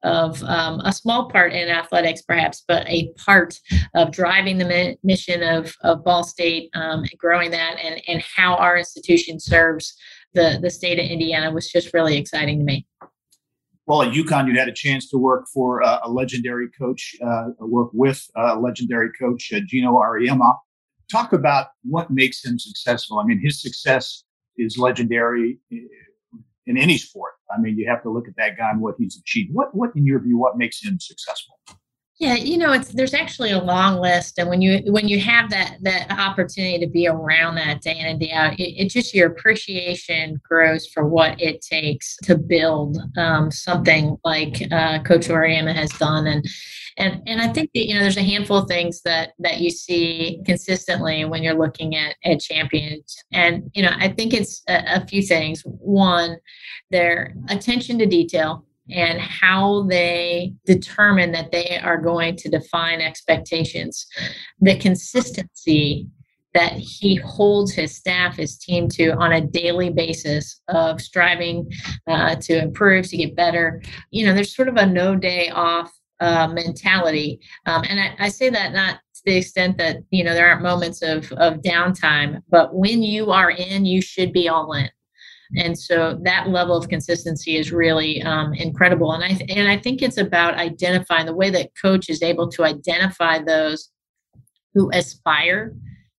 of 0.02 0.42
um, 0.44 0.80
a 0.84 0.92
small 0.92 1.28
part 1.30 1.52
in 1.52 1.68
athletics, 1.68 2.22
perhaps, 2.22 2.64
but 2.66 2.86
a 2.88 3.12
part 3.16 3.58
of 3.94 4.12
driving 4.12 4.58
the 4.58 4.96
mission 5.02 5.42
of, 5.42 5.74
of 5.82 6.04
Ball 6.04 6.24
State. 6.24 6.67
Um, 6.74 7.04
growing 7.16 7.50
that 7.52 7.78
and, 7.82 8.00
and 8.08 8.22
how 8.22 8.56
our 8.56 8.76
institution 8.76 9.40
serves 9.40 9.94
the, 10.34 10.58
the 10.60 10.70
state 10.70 10.98
of 10.98 11.06
Indiana 11.06 11.50
was 11.52 11.70
just 11.70 11.94
really 11.94 12.16
exciting 12.16 12.58
to 12.58 12.64
me. 12.64 12.86
Well, 13.86 14.02
at 14.02 14.12
UConn, 14.12 14.48
you 14.48 14.58
had 14.58 14.68
a 14.68 14.72
chance 14.72 15.08
to 15.08 15.16
work 15.16 15.46
for 15.52 15.82
uh, 15.82 16.00
a 16.02 16.10
legendary 16.10 16.68
coach, 16.78 17.16
uh, 17.24 17.46
work 17.60 17.88
with 17.94 18.22
a 18.36 18.58
legendary 18.58 19.08
coach, 19.18 19.50
uh, 19.54 19.60
Geno 19.66 19.94
Auriemma. 19.94 20.56
Talk 21.10 21.32
about 21.32 21.68
what 21.84 22.10
makes 22.10 22.44
him 22.44 22.58
successful. 22.58 23.18
I 23.18 23.24
mean, 23.24 23.40
his 23.40 23.62
success 23.62 24.24
is 24.58 24.76
legendary 24.76 25.58
in 25.70 26.76
any 26.76 26.98
sport. 26.98 27.32
I 27.50 27.58
mean, 27.58 27.78
you 27.78 27.88
have 27.88 28.02
to 28.02 28.10
look 28.10 28.28
at 28.28 28.36
that 28.36 28.58
guy 28.58 28.70
and 28.70 28.82
what 28.82 28.96
he's 28.98 29.16
achieved. 29.16 29.54
What, 29.54 29.74
what 29.74 29.90
in 29.96 30.04
your 30.04 30.20
view, 30.20 30.36
what 30.36 30.58
makes 30.58 30.84
him 30.84 31.00
successful? 31.00 31.58
Yeah, 32.18 32.34
you 32.34 32.58
know, 32.58 32.72
it's 32.72 32.88
there's 32.88 33.14
actually 33.14 33.52
a 33.52 33.62
long 33.62 34.00
list, 34.00 34.40
and 34.40 34.48
when 34.48 34.60
you 34.60 34.82
when 34.92 35.06
you 35.06 35.20
have 35.20 35.50
that 35.50 35.76
that 35.82 36.10
opportunity 36.10 36.76
to 36.84 36.90
be 36.90 37.06
around 37.06 37.54
that 37.54 37.80
day 37.80 37.96
in 37.96 38.06
and 38.06 38.18
day 38.18 38.32
out, 38.32 38.58
it, 38.58 38.74
it 38.76 38.90
just 38.90 39.14
your 39.14 39.28
appreciation 39.28 40.40
grows 40.42 40.88
for 40.88 41.06
what 41.06 41.40
it 41.40 41.60
takes 41.62 42.16
to 42.24 42.36
build 42.36 42.98
um, 43.16 43.52
something 43.52 44.16
like 44.24 44.60
uh, 44.72 45.00
Coach 45.04 45.28
Auriemma 45.28 45.72
has 45.72 45.90
done, 45.90 46.26
and 46.26 46.44
and 46.96 47.22
and 47.28 47.40
I 47.40 47.52
think 47.52 47.70
that 47.72 47.86
you 47.86 47.94
know 47.94 48.00
there's 48.00 48.16
a 48.16 48.22
handful 48.22 48.56
of 48.56 48.68
things 48.68 49.00
that 49.02 49.34
that 49.38 49.60
you 49.60 49.70
see 49.70 50.40
consistently 50.44 51.24
when 51.24 51.44
you're 51.44 51.54
looking 51.54 51.94
at 51.94 52.16
at 52.24 52.40
champions, 52.40 53.16
and 53.30 53.70
you 53.74 53.82
know 53.84 53.92
I 53.96 54.08
think 54.08 54.34
it's 54.34 54.60
a, 54.68 55.02
a 55.02 55.06
few 55.06 55.22
things. 55.22 55.62
One, 55.64 56.38
their 56.90 57.36
attention 57.48 57.96
to 58.00 58.06
detail 58.06 58.64
and 58.90 59.20
how 59.20 59.82
they 59.84 60.54
determine 60.64 61.32
that 61.32 61.52
they 61.52 61.78
are 61.82 61.98
going 61.98 62.36
to 62.36 62.48
define 62.48 63.00
expectations. 63.00 64.06
The 64.60 64.78
consistency 64.78 66.08
that 66.54 66.72
he 66.72 67.16
holds 67.16 67.72
his 67.72 67.94
staff, 67.94 68.36
his 68.36 68.56
team 68.56 68.88
to 68.88 69.10
on 69.12 69.32
a 69.32 69.40
daily 69.40 69.90
basis 69.90 70.60
of 70.68 71.00
striving 71.00 71.70
uh, 72.06 72.36
to 72.36 72.58
improve, 72.58 73.06
to 73.08 73.16
get 73.16 73.36
better. 73.36 73.82
You 74.10 74.26
know, 74.26 74.34
there's 74.34 74.56
sort 74.56 74.68
of 74.68 74.76
a 74.76 74.86
no 74.86 75.14
day 75.14 75.50
off 75.50 75.92
uh, 76.20 76.48
mentality. 76.48 77.40
Um, 77.66 77.84
and 77.88 78.00
I, 78.00 78.14
I 78.18 78.28
say 78.28 78.50
that 78.50 78.72
not 78.72 78.94
to 79.14 79.22
the 79.24 79.36
extent 79.36 79.78
that, 79.78 79.98
you 80.10 80.24
know, 80.24 80.34
there 80.34 80.48
aren't 80.48 80.62
moments 80.62 81.02
of, 81.02 81.30
of 81.32 81.60
downtime, 81.60 82.42
but 82.48 82.74
when 82.74 83.02
you 83.02 83.30
are 83.30 83.50
in, 83.50 83.84
you 83.84 84.00
should 84.00 84.32
be 84.32 84.48
all 84.48 84.72
in 84.72 84.88
and 85.56 85.78
so 85.78 86.18
that 86.22 86.48
level 86.48 86.76
of 86.76 86.88
consistency 86.88 87.56
is 87.56 87.72
really 87.72 88.22
um, 88.22 88.52
incredible. 88.54 89.12
And 89.12 89.24
i 89.24 89.28
th- 89.28 89.50
and 89.50 89.68
i 89.68 89.76
think 89.76 90.02
it's 90.02 90.18
about 90.18 90.54
identifying 90.54 91.26
the 91.26 91.34
way 91.34 91.50
that 91.50 91.70
coach 91.80 92.08
is 92.08 92.22
able 92.22 92.48
to 92.50 92.64
identify 92.64 93.38
those 93.38 93.90
who 94.74 94.90
aspire 94.92 95.74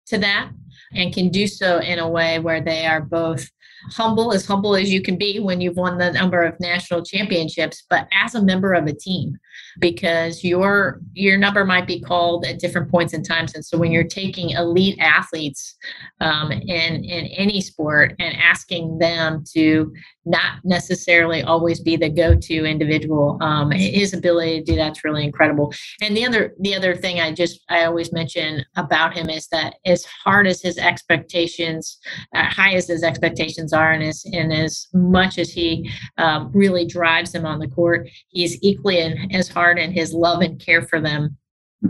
to 0.07 0.17
that 0.17 0.51
and 0.93 1.13
can 1.13 1.29
do 1.29 1.47
so 1.47 1.79
in 1.79 1.99
a 1.99 2.09
way 2.09 2.39
where 2.39 2.61
they 2.61 2.85
are 2.85 3.01
both 3.01 3.47
humble 3.91 4.33
as 4.33 4.45
humble 4.45 4.75
as 4.75 4.91
you 4.91 5.01
can 5.01 5.17
be 5.17 5.39
when 5.39 5.61
you've 5.61 5.77
won 5.77 5.97
the 5.97 6.11
number 6.11 6.43
of 6.43 6.59
national 6.59 7.03
championships 7.03 7.83
but 7.89 8.07
as 8.11 8.35
a 8.35 8.43
member 8.43 8.73
of 8.73 8.85
a 8.87 8.93
team 8.93 9.37
because 9.79 10.43
your 10.43 11.01
your 11.13 11.37
number 11.37 11.65
might 11.65 11.87
be 11.87 11.99
called 11.99 12.45
at 12.45 12.59
different 12.59 12.89
points 12.89 13.13
in 13.13 13.23
times 13.23 13.55
and 13.55 13.65
so 13.65 13.77
when 13.77 13.91
you're 13.91 14.03
taking 14.03 14.51
elite 14.51 14.97
athletes 14.99 15.75
um, 16.21 16.51
in 16.51 17.03
in 17.03 17.25
any 17.27 17.61
sport 17.61 18.15
and 18.19 18.35
asking 18.37 18.97
them 18.99 19.43
to 19.53 19.91
not 20.25 20.59
necessarily 20.63 21.41
always 21.41 21.79
be 21.79 21.95
the 21.95 22.09
go-to 22.09 22.65
individual 22.65 23.37
um, 23.41 23.71
his 23.71 24.13
ability 24.13 24.59
to 24.59 24.65
do 24.65 24.75
that's 24.75 25.03
really 25.03 25.23
incredible. 25.23 25.73
And 26.01 26.15
the 26.15 26.25
other 26.25 26.53
the 26.59 26.75
other 26.75 26.95
thing 26.95 27.19
i 27.19 27.31
just 27.31 27.61
i 27.69 27.83
always 27.83 28.11
mention 28.11 28.65
about 28.75 29.13
him 29.13 29.29
is 29.29 29.47
that 29.47 29.75
as 29.85 30.05
hard 30.05 30.47
as 30.47 30.61
his 30.61 30.77
expectations 30.77 31.99
uh, 32.33 32.45
high 32.45 32.73
as 32.73 32.87
his 32.87 33.03
expectations 33.03 33.73
are 33.73 33.91
and 33.91 34.03
as 34.03 34.25
and 34.33 34.51
as 34.51 34.87
much 34.93 35.37
as 35.37 35.51
he 35.51 35.89
um, 36.17 36.51
really 36.53 36.85
drives 36.85 37.31
them 37.31 37.45
on 37.45 37.59
the 37.59 37.67
court 37.67 38.07
he's 38.29 38.57
equally 38.63 38.99
as 39.31 39.47
hard 39.47 39.68
in 39.77 39.91
his 39.91 40.13
love 40.13 40.41
and 40.41 40.59
care 40.59 40.81
for 40.81 40.99
them 40.99 41.37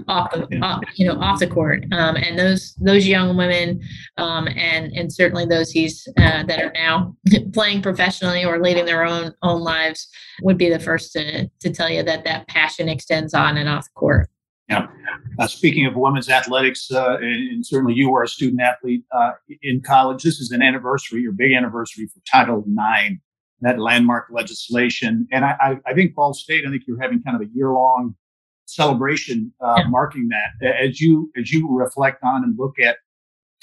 off 0.07 0.31
the 0.31 0.59
off, 0.61 0.83
you 0.95 1.05
know 1.05 1.19
off 1.19 1.39
the 1.39 1.47
court 1.47 1.83
um, 1.91 2.15
and 2.15 2.37
those 2.37 2.75
those 2.75 3.07
young 3.07 3.35
women 3.35 3.81
um, 4.17 4.47
and 4.49 4.91
and 4.93 5.11
certainly 5.11 5.45
those 5.45 5.71
he's 5.71 6.07
uh, 6.17 6.43
that 6.43 6.61
are 6.61 6.71
now 6.73 7.15
playing 7.53 7.81
professionally 7.81 8.45
or 8.45 8.61
leading 8.61 8.85
their 8.85 9.03
own 9.03 9.33
own 9.41 9.61
lives 9.61 10.07
would 10.43 10.57
be 10.57 10.69
the 10.69 10.79
first 10.79 11.11
to 11.11 11.47
to 11.59 11.71
tell 11.71 11.89
you 11.89 12.03
that 12.03 12.23
that 12.23 12.47
passion 12.47 12.87
extends 12.87 13.33
on 13.33 13.57
and 13.57 13.67
off 13.67 13.85
the 13.85 13.91
court 13.95 14.29
yeah. 14.69 14.85
Uh, 15.39 15.47
speaking 15.47 15.87
of 15.87 15.95
women's 15.95 16.29
athletics, 16.29 16.91
uh, 16.91 17.17
and, 17.17 17.49
and, 17.49 17.65
certainly 17.65 17.95
you 17.95 18.11
were 18.11 18.21
a 18.21 18.27
student 18.27 18.61
athlete 18.61 19.03
uh, 19.11 19.31
in 19.63 19.81
college. 19.81 20.21
This 20.21 20.39
is 20.39 20.51
an 20.51 20.61
anniversary, 20.61 21.21
your 21.21 21.31
big 21.31 21.53
anniversary 21.53 22.05
for 22.05 22.19
Title 22.29 22.63
IX, 22.67 23.15
that 23.61 23.79
landmark 23.79 24.27
legislation. 24.31 25.27
And 25.31 25.45
I, 25.45 25.55
I, 25.59 25.77
I 25.87 25.93
think 25.93 26.15
Ball 26.15 26.33
State, 26.33 26.65
I 26.65 26.69
think 26.69 26.83
you're 26.87 27.01
having 27.01 27.21
kind 27.21 27.35
of 27.35 27.41
a 27.41 27.51
year 27.53 27.71
long 27.71 28.15
celebration 28.65 29.51
uh, 29.61 29.75
yeah. 29.79 29.87
marking 29.87 30.29
that 30.29 30.75
as 30.79 31.01
you 31.01 31.31
as 31.37 31.51
you 31.51 31.67
reflect 31.69 32.23
on 32.23 32.43
and 32.43 32.57
look 32.57 32.79
at 32.79 32.97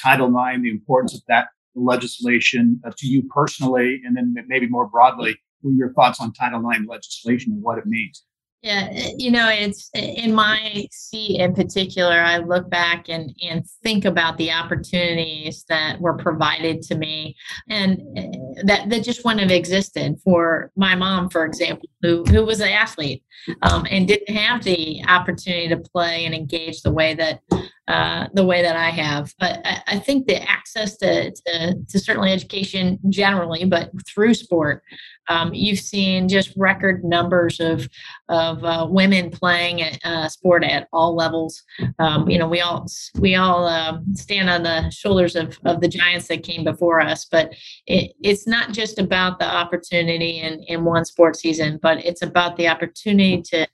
Title 0.03 0.29
IX, 0.29 0.63
the 0.63 0.71
importance 0.71 1.15
of 1.15 1.23
that 1.29 1.49
legislation 1.75 2.81
uh, 2.87 2.91
to 2.97 3.07
you 3.07 3.23
personally, 3.25 4.01
and 4.05 4.17
then 4.17 4.35
maybe 4.49 4.69
more 4.69 4.87
broadly, 4.87 5.37
what 5.61 5.71
are 5.71 5.75
your 5.75 5.93
thoughts 5.93 6.21
on 6.21 6.33
Title 6.33 6.63
IX 6.71 6.87
legislation 6.89 7.53
and 7.53 7.63
what 7.63 7.79
it 7.79 7.87
means? 7.87 8.25
Yeah, 8.67 8.91
you 9.17 9.31
know, 9.31 9.49
it's 9.49 9.91
in 9.95 10.35
my 10.35 10.89
seat 10.91 11.41
in 11.41 11.55
particular, 11.55 12.19
I 12.19 12.39
look 12.39 12.69
back 12.69 13.09
and, 13.09 13.33
and 13.41 13.65
think 13.85 14.05
about 14.05 14.39
the 14.39 14.51
opportunities 14.51 15.65
that 15.69 16.01
were 16.01 16.17
provided 16.17 16.83
to 16.83 16.97
me 16.97 17.37
and 17.69 18.03
eh, 18.17 18.27
that, 18.65 18.91
that 18.91 19.05
just 19.05 19.25
wouldn't 19.25 19.43
have 19.43 19.53
existed 19.53 20.17
for 20.25 20.73
my 20.75 20.97
mom, 20.97 21.31
for 21.31 21.45
example, 21.45 21.89
who, 22.03 22.25
who 22.25 22.45
was 22.45 22.59
an 22.59 22.71
athlete 22.71 23.23
um, 23.63 23.87
and 23.89 24.09
didn't 24.09 24.35
have 24.35 24.65
the 24.65 25.01
opportunity 25.07 25.69
to 25.69 25.77
play 25.77 26.25
and 26.25 26.35
engage 26.35 26.83
the 26.83 26.93
way 26.93 27.15
that 27.15 27.43
uh, 27.89 28.27
the 28.35 28.45
way 28.45 28.63
that 28.63 28.77
I 28.77 28.91
have. 28.91 29.33
But 29.39 29.61
I, 29.65 29.83
I 29.87 29.99
think 29.99 30.27
the 30.27 30.43
access 30.43 30.97
to, 30.99 31.31
to, 31.31 31.77
to, 31.89 31.99
certainly 32.01 32.33
education 32.33 32.99
generally, 33.09 33.65
but 33.65 33.91
through 34.09 34.35
sport, 34.35 34.83
um, 35.29 35.55
you've 35.55 35.79
seen 35.79 36.29
just 36.29 36.53
record 36.57 37.05
numbers 37.05 37.61
of 37.61 37.89
of 38.29 38.65
uh, 38.65 38.87
women 38.89 39.31
playing 39.31 39.83
at, 39.83 39.99
uh, 40.05 40.29
sport 40.29 40.65
at 40.65 40.89
all 40.93 41.15
levels. 41.15 41.63
Um, 41.99 42.29
you 42.29 42.39
know, 42.39 42.49
we 42.49 42.61
all 42.61 42.87
we 43.19 43.35
all 43.35 43.67
um, 43.67 44.05
stand 44.15 44.51
on 44.51 44.63
the 44.63 44.91
shoulders 44.91 45.37
of, 45.37 45.59
of 45.65 45.81
the 45.81 45.89
giants 45.89 46.29
that 46.29 46.43
came 46.43 46.65
before 46.65 47.01
us, 47.01 47.25
but 47.25 47.53
it, 47.87 48.13
it's 48.23 48.47
not 48.47 48.73
just 48.73 48.99
about 48.99 49.39
the 49.39 49.47
opportunity 49.47 50.41
in, 50.41 50.63
in 50.65 50.85
one 50.85 51.05
sport 51.05 51.37
season, 51.37 51.79
but 51.83 52.05
it's 52.05 52.23
about 52.23 52.57
the 52.57 52.69
opportunity 52.69 53.43
to 53.43 53.67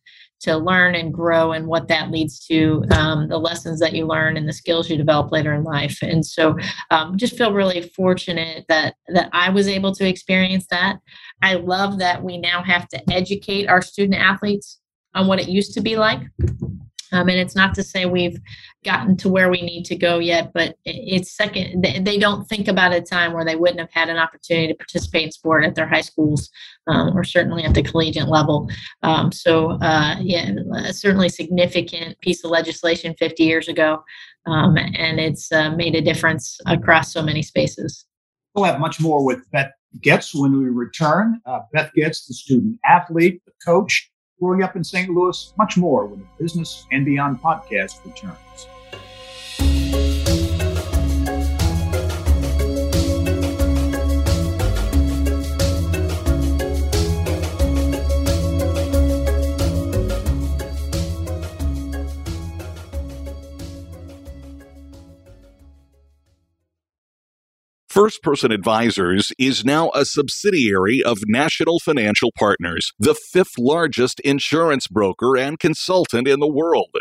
to 0.42 0.56
learn 0.56 0.94
and 0.94 1.14
grow 1.14 1.52
and 1.52 1.66
what 1.66 1.88
that 1.88 2.10
leads 2.10 2.44
to 2.46 2.84
um, 2.90 3.28
the 3.28 3.38
lessons 3.38 3.80
that 3.80 3.92
you 3.92 4.06
learn 4.06 4.36
and 4.36 4.48
the 4.48 4.52
skills 4.52 4.90
you 4.90 4.96
develop 4.96 5.30
later 5.32 5.54
in 5.54 5.62
life. 5.62 5.98
And 6.02 6.24
so 6.24 6.56
um, 6.90 7.16
just 7.16 7.38
feel 7.38 7.52
really 7.52 7.82
fortunate 7.94 8.64
that 8.68 8.94
that 9.08 9.28
i 9.32 9.50
was 9.50 9.68
able 9.68 9.94
to 9.94 10.08
experience 10.08 10.66
that. 10.70 10.98
I 11.42 11.54
love 11.54 11.98
that 11.98 12.22
we 12.22 12.38
now 12.38 12.62
have 12.62 12.88
to 12.88 13.12
educate 13.12 13.68
our 13.68 13.82
student 13.82 14.20
athletes 14.20 14.80
on 15.14 15.26
what 15.26 15.40
it 15.40 15.48
used 15.48 15.74
to 15.74 15.80
be 15.80 15.96
like 15.96 16.20
um, 17.12 17.28
and 17.28 17.38
it's 17.38 17.54
not 17.54 17.74
to 17.74 17.82
say 17.82 18.06
we've 18.06 18.40
gotten 18.84 19.16
to 19.18 19.28
where 19.28 19.50
we 19.50 19.62
need 19.62 19.84
to 19.84 19.96
go 19.96 20.18
yet, 20.18 20.52
but 20.52 20.76
it's 20.84 21.30
second. 21.30 21.82
They 21.82 22.18
don't 22.18 22.48
think 22.48 22.68
about 22.68 22.92
a 22.92 23.00
time 23.00 23.32
where 23.32 23.44
they 23.44 23.56
wouldn't 23.56 23.80
have 23.80 23.92
had 23.92 24.08
an 24.08 24.16
opportunity 24.16 24.68
to 24.68 24.74
participate 24.74 25.24
in 25.24 25.32
sport 25.32 25.64
at 25.64 25.74
their 25.74 25.86
high 25.86 26.00
schools 26.00 26.50
um, 26.86 27.16
or 27.16 27.22
certainly 27.22 27.64
at 27.64 27.74
the 27.74 27.82
collegiate 27.82 28.28
level. 28.28 28.68
Um, 29.02 29.30
so, 29.30 29.72
uh, 29.82 30.16
yeah, 30.20 30.52
certainly 30.90 31.28
significant 31.28 32.18
piece 32.20 32.42
of 32.44 32.50
legislation 32.50 33.14
50 33.18 33.44
years 33.44 33.68
ago, 33.68 34.02
um, 34.46 34.76
and 34.76 35.20
it's 35.20 35.52
uh, 35.52 35.70
made 35.70 35.94
a 35.94 36.00
difference 36.00 36.58
across 36.66 37.12
so 37.12 37.22
many 37.22 37.42
spaces. 37.42 38.04
We'll 38.54 38.64
have 38.64 38.80
much 38.80 39.00
more 39.00 39.24
with 39.24 39.50
Beth 39.50 39.70
Goetz 40.02 40.34
when 40.34 40.58
we 40.58 40.68
return. 40.68 41.40
Uh, 41.46 41.60
Beth 41.72 41.90
Goetz, 41.96 42.26
the 42.26 42.34
student 42.34 42.78
athlete, 42.84 43.42
the 43.46 43.52
coach, 43.64 44.10
growing 44.42 44.64
up 44.64 44.74
in 44.74 44.82
St. 44.82 45.08
Louis, 45.08 45.52
much 45.56 45.76
more 45.76 46.06
when 46.06 46.18
the 46.18 46.42
Business 46.42 46.84
and 46.90 47.04
Beyond 47.04 47.40
podcast 47.40 48.04
returns. 48.04 50.21
First 67.92 68.22
Person 68.22 68.52
Advisors 68.52 69.32
is 69.38 69.66
now 69.66 69.90
a 69.94 70.06
subsidiary 70.06 71.02
of 71.04 71.18
National 71.26 71.78
Financial 71.78 72.30
Partners, 72.38 72.90
the 72.98 73.14
fifth 73.14 73.58
largest 73.58 74.18
insurance 74.20 74.88
broker 74.88 75.36
and 75.36 75.58
consultant 75.58 76.26
in 76.26 76.40
the 76.40 76.50
world. 76.50 76.96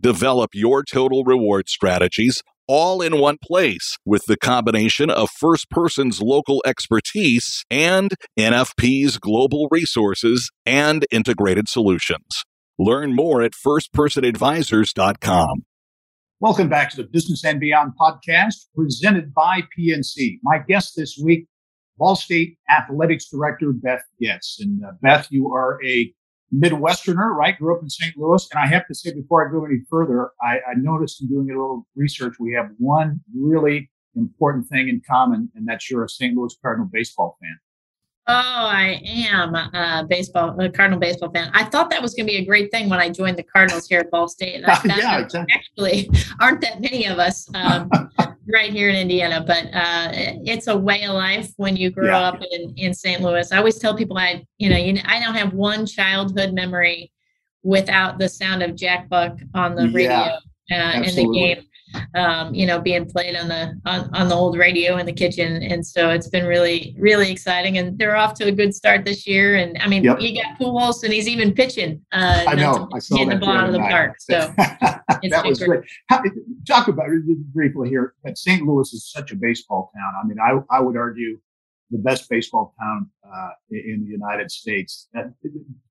Develop 0.00 0.50
your 0.54 0.84
total 0.84 1.24
reward 1.24 1.68
strategies 1.68 2.44
all 2.68 3.02
in 3.02 3.18
one 3.18 3.38
place 3.42 3.96
with 4.06 4.26
the 4.26 4.36
combination 4.36 5.10
of 5.10 5.30
First 5.36 5.68
Person's 5.68 6.22
local 6.22 6.62
expertise 6.64 7.64
and 7.68 8.12
NFP's 8.38 9.18
global 9.18 9.66
resources 9.72 10.52
and 10.64 11.04
integrated 11.10 11.68
solutions. 11.68 12.44
Learn 12.78 13.16
more 13.16 13.42
at 13.42 13.54
firstpersonadvisors.com. 13.54 15.64
Welcome 16.38 16.68
back 16.68 16.90
to 16.90 16.98
the 16.98 17.08
Business 17.08 17.46
and 17.46 17.58
Beyond 17.58 17.94
podcast 17.98 18.66
presented 18.74 19.32
by 19.32 19.62
PNC. 19.76 20.38
My 20.42 20.58
guest 20.58 20.92
this 20.94 21.16
week, 21.16 21.46
Ball 21.96 22.14
State 22.14 22.58
Athletics 22.68 23.30
Director 23.30 23.72
Beth 23.72 24.02
Goetz. 24.22 24.60
And 24.60 24.84
uh, 24.84 24.92
Beth, 25.00 25.28
you 25.30 25.50
are 25.50 25.82
a 25.82 26.12
Midwesterner, 26.54 27.34
right? 27.34 27.58
Grew 27.58 27.74
up 27.74 27.82
in 27.82 27.88
St. 27.88 28.18
Louis. 28.18 28.46
And 28.52 28.60
I 28.60 28.66
have 28.66 28.86
to 28.88 28.94
say, 28.94 29.14
before 29.14 29.48
I 29.48 29.50
go 29.50 29.64
any 29.64 29.78
further, 29.88 30.32
I, 30.42 30.58
I 30.58 30.74
noticed 30.76 31.22
in 31.22 31.28
doing 31.28 31.48
a 31.50 31.54
little 31.54 31.86
research, 31.96 32.34
we 32.38 32.52
have 32.52 32.68
one 32.76 33.20
really 33.34 33.90
important 34.14 34.68
thing 34.68 34.90
in 34.90 35.00
common, 35.08 35.50
and 35.54 35.66
that's 35.66 35.90
you're 35.90 36.04
a 36.04 36.08
St. 36.08 36.36
Louis 36.36 36.54
Cardinal 36.60 36.90
baseball 36.92 37.38
fan. 37.40 37.56
Oh, 38.28 38.32
I 38.34 39.00
am 39.04 39.54
a 39.54 40.04
baseball, 40.08 40.58
a 40.60 40.68
Cardinal 40.68 40.98
baseball 40.98 41.30
fan. 41.30 41.48
I 41.54 41.62
thought 41.62 41.90
that 41.90 42.02
was 42.02 42.14
going 42.14 42.26
to 42.26 42.32
be 42.32 42.38
a 42.38 42.44
great 42.44 42.72
thing 42.72 42.88
when 42.88 42.98
I 42.98 43.08
joined 43.08 43.36
the 43.36 43.44
Cardinals 43.44 43.86
here 43.86 44.00
at 44.00 44.10
Ball 44.10 44.26
State. 44.26 44.60
yeah, 44.84 45.20
exactly. 45.20 45.46
Actually, 45.54 46.10
aren't 46.40 46.60
that 46.62 46.80
many 46.80 47.06
of 47.06 47.20
us 47.20 47.48
um, 47.54 47.88
right 48.52 48.72
here 48.72 48.88
in 48.88 48.96
Indiana, 48.96 49.44
but 49.46 49.66
uh, 49.72 50.08
it's 50.12 50.66
a 50.66 50.76
way 50.76 51.04
of 51.04 51.14
life 51.14 51.52
when 51.56 51.76
you 51.76 51.90
grow 51.90 52.18
yeah. 52.18 52.28
up 52.28 52.42
in, 52.50 52.74
in 52.76 52.92
St. 52.92 53.20
Louis. 53.20 53.52
I 53.52 53.58
always 53.58 53.78
tell 53.78 53.96
people 53.96 54.18
I, 54.18 54.44
you 54.58 54.70
know, 54.70 54.76
you, 54.76 55.00
I 55.04 55.20
don't 55.20 55.36
have 55.36 55.52
one 55.52 55.86
childhood 55.86 56.52
memory 56.52 57.12
without 57.62 58.18
the 58.18 58.28
sound 58.28 58.64
of 58.64 58.74
Jack 58.74 59.08
Buck 59.08 59.38
on 59.54 59.76
the 59.76 59.88
radio 59.90 60.38
uh, 60.72 61.02
in 61.04 61.14
the 61.14 61.30
game 61.32 61.64
um, 62.14 62.54
you 62.54 62.66
know, 62.66 62.80
being 62.80 63.06
played 63.06 63.36
on 63.36 63.48
the 63.48 63.80
on, 63.84 64.10
on 64.14 64.28
the 64.28 64.34
old 64.34 64.56
radio 64.56 64.96
in 64.96 65.06
the 65.06 65.12
kitchen. 65.12 65.62
And 65.62 65.86
so 65.86 66.10
it's 66.10 66.28
been 66.28 66.46
really, 66.46 66.94
really 66.98 67.30
exciting. 67.30 67.78
And 67.78 67.98
they're 67.98 68.16
off 68.16 68.34
to 68.34 68.44
a 68.46 68.52
good 68.52 68.74
start 68.74 69.04
this 69.04 69.26
year. 69.26 69.56
And 69.56 69.76
I 69.80 69.88
mean, 69.88 70.04
yep. 70.04 70.20
you 70.20 70.40
got 70.42 70.58
Pujols 70.58 71.02
and 71.02 71.12
he's 71.12 71.28
even 71.28 71.52
pitching. 71.52 72.04
Uh, 72.12 72.44
I 72.46 72.54
know. 72.54 72.88
I 72.94 72.98
saw 72.98 73.16
hitting 73.16 73.30
the 73.30 73.36
ball 73.36 73.56
out 73.56 73.68
of 73.68 73.72
the 73.72 73.80
park. 73.80 74.16
So 74.26 74.52
that 74.56 75.44
was 75.46 75.62
great. 75.62 75.84
How, 76.08 76.22
talk 76.66 76.88
about 76.88 77.08
it 77.10 77.22
briefly 77.52 77.88
here. 77.88 78.14
But 78.24 78.36
St. 78.36 78.62
Louis 78.62 78.92
is 78.92 79.10
such 79.10 79.30
a 79.30 79.36
baseball 79.36 79.90
town. 79.94 80.12
I 80.22 80.26
mean, 80.26 80.38
I, 80.40 80.76
I 80.76 80.80
would 80.80 80.96
argue 80.96 81.38
the 81.90 81.98
best 81.98 82.28
baseball 82.28 82.74
town 82.80 83.10
uh, 83.24 83.50
in 83.70 84.04
the 84.04 84.10
United 84.10 84.50
States. 84.50 85.08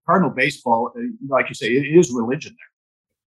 Cardinal 0.06 0.32
baseball, 0.32 0.91
uh, 0.96 1.02
like 1.28 1.50
you 1.50 1.56
say, 1.56 1.68
it 1.68 1.98
is 1.98 2.12
religion 2.12 2.56
there. 2.58 2.74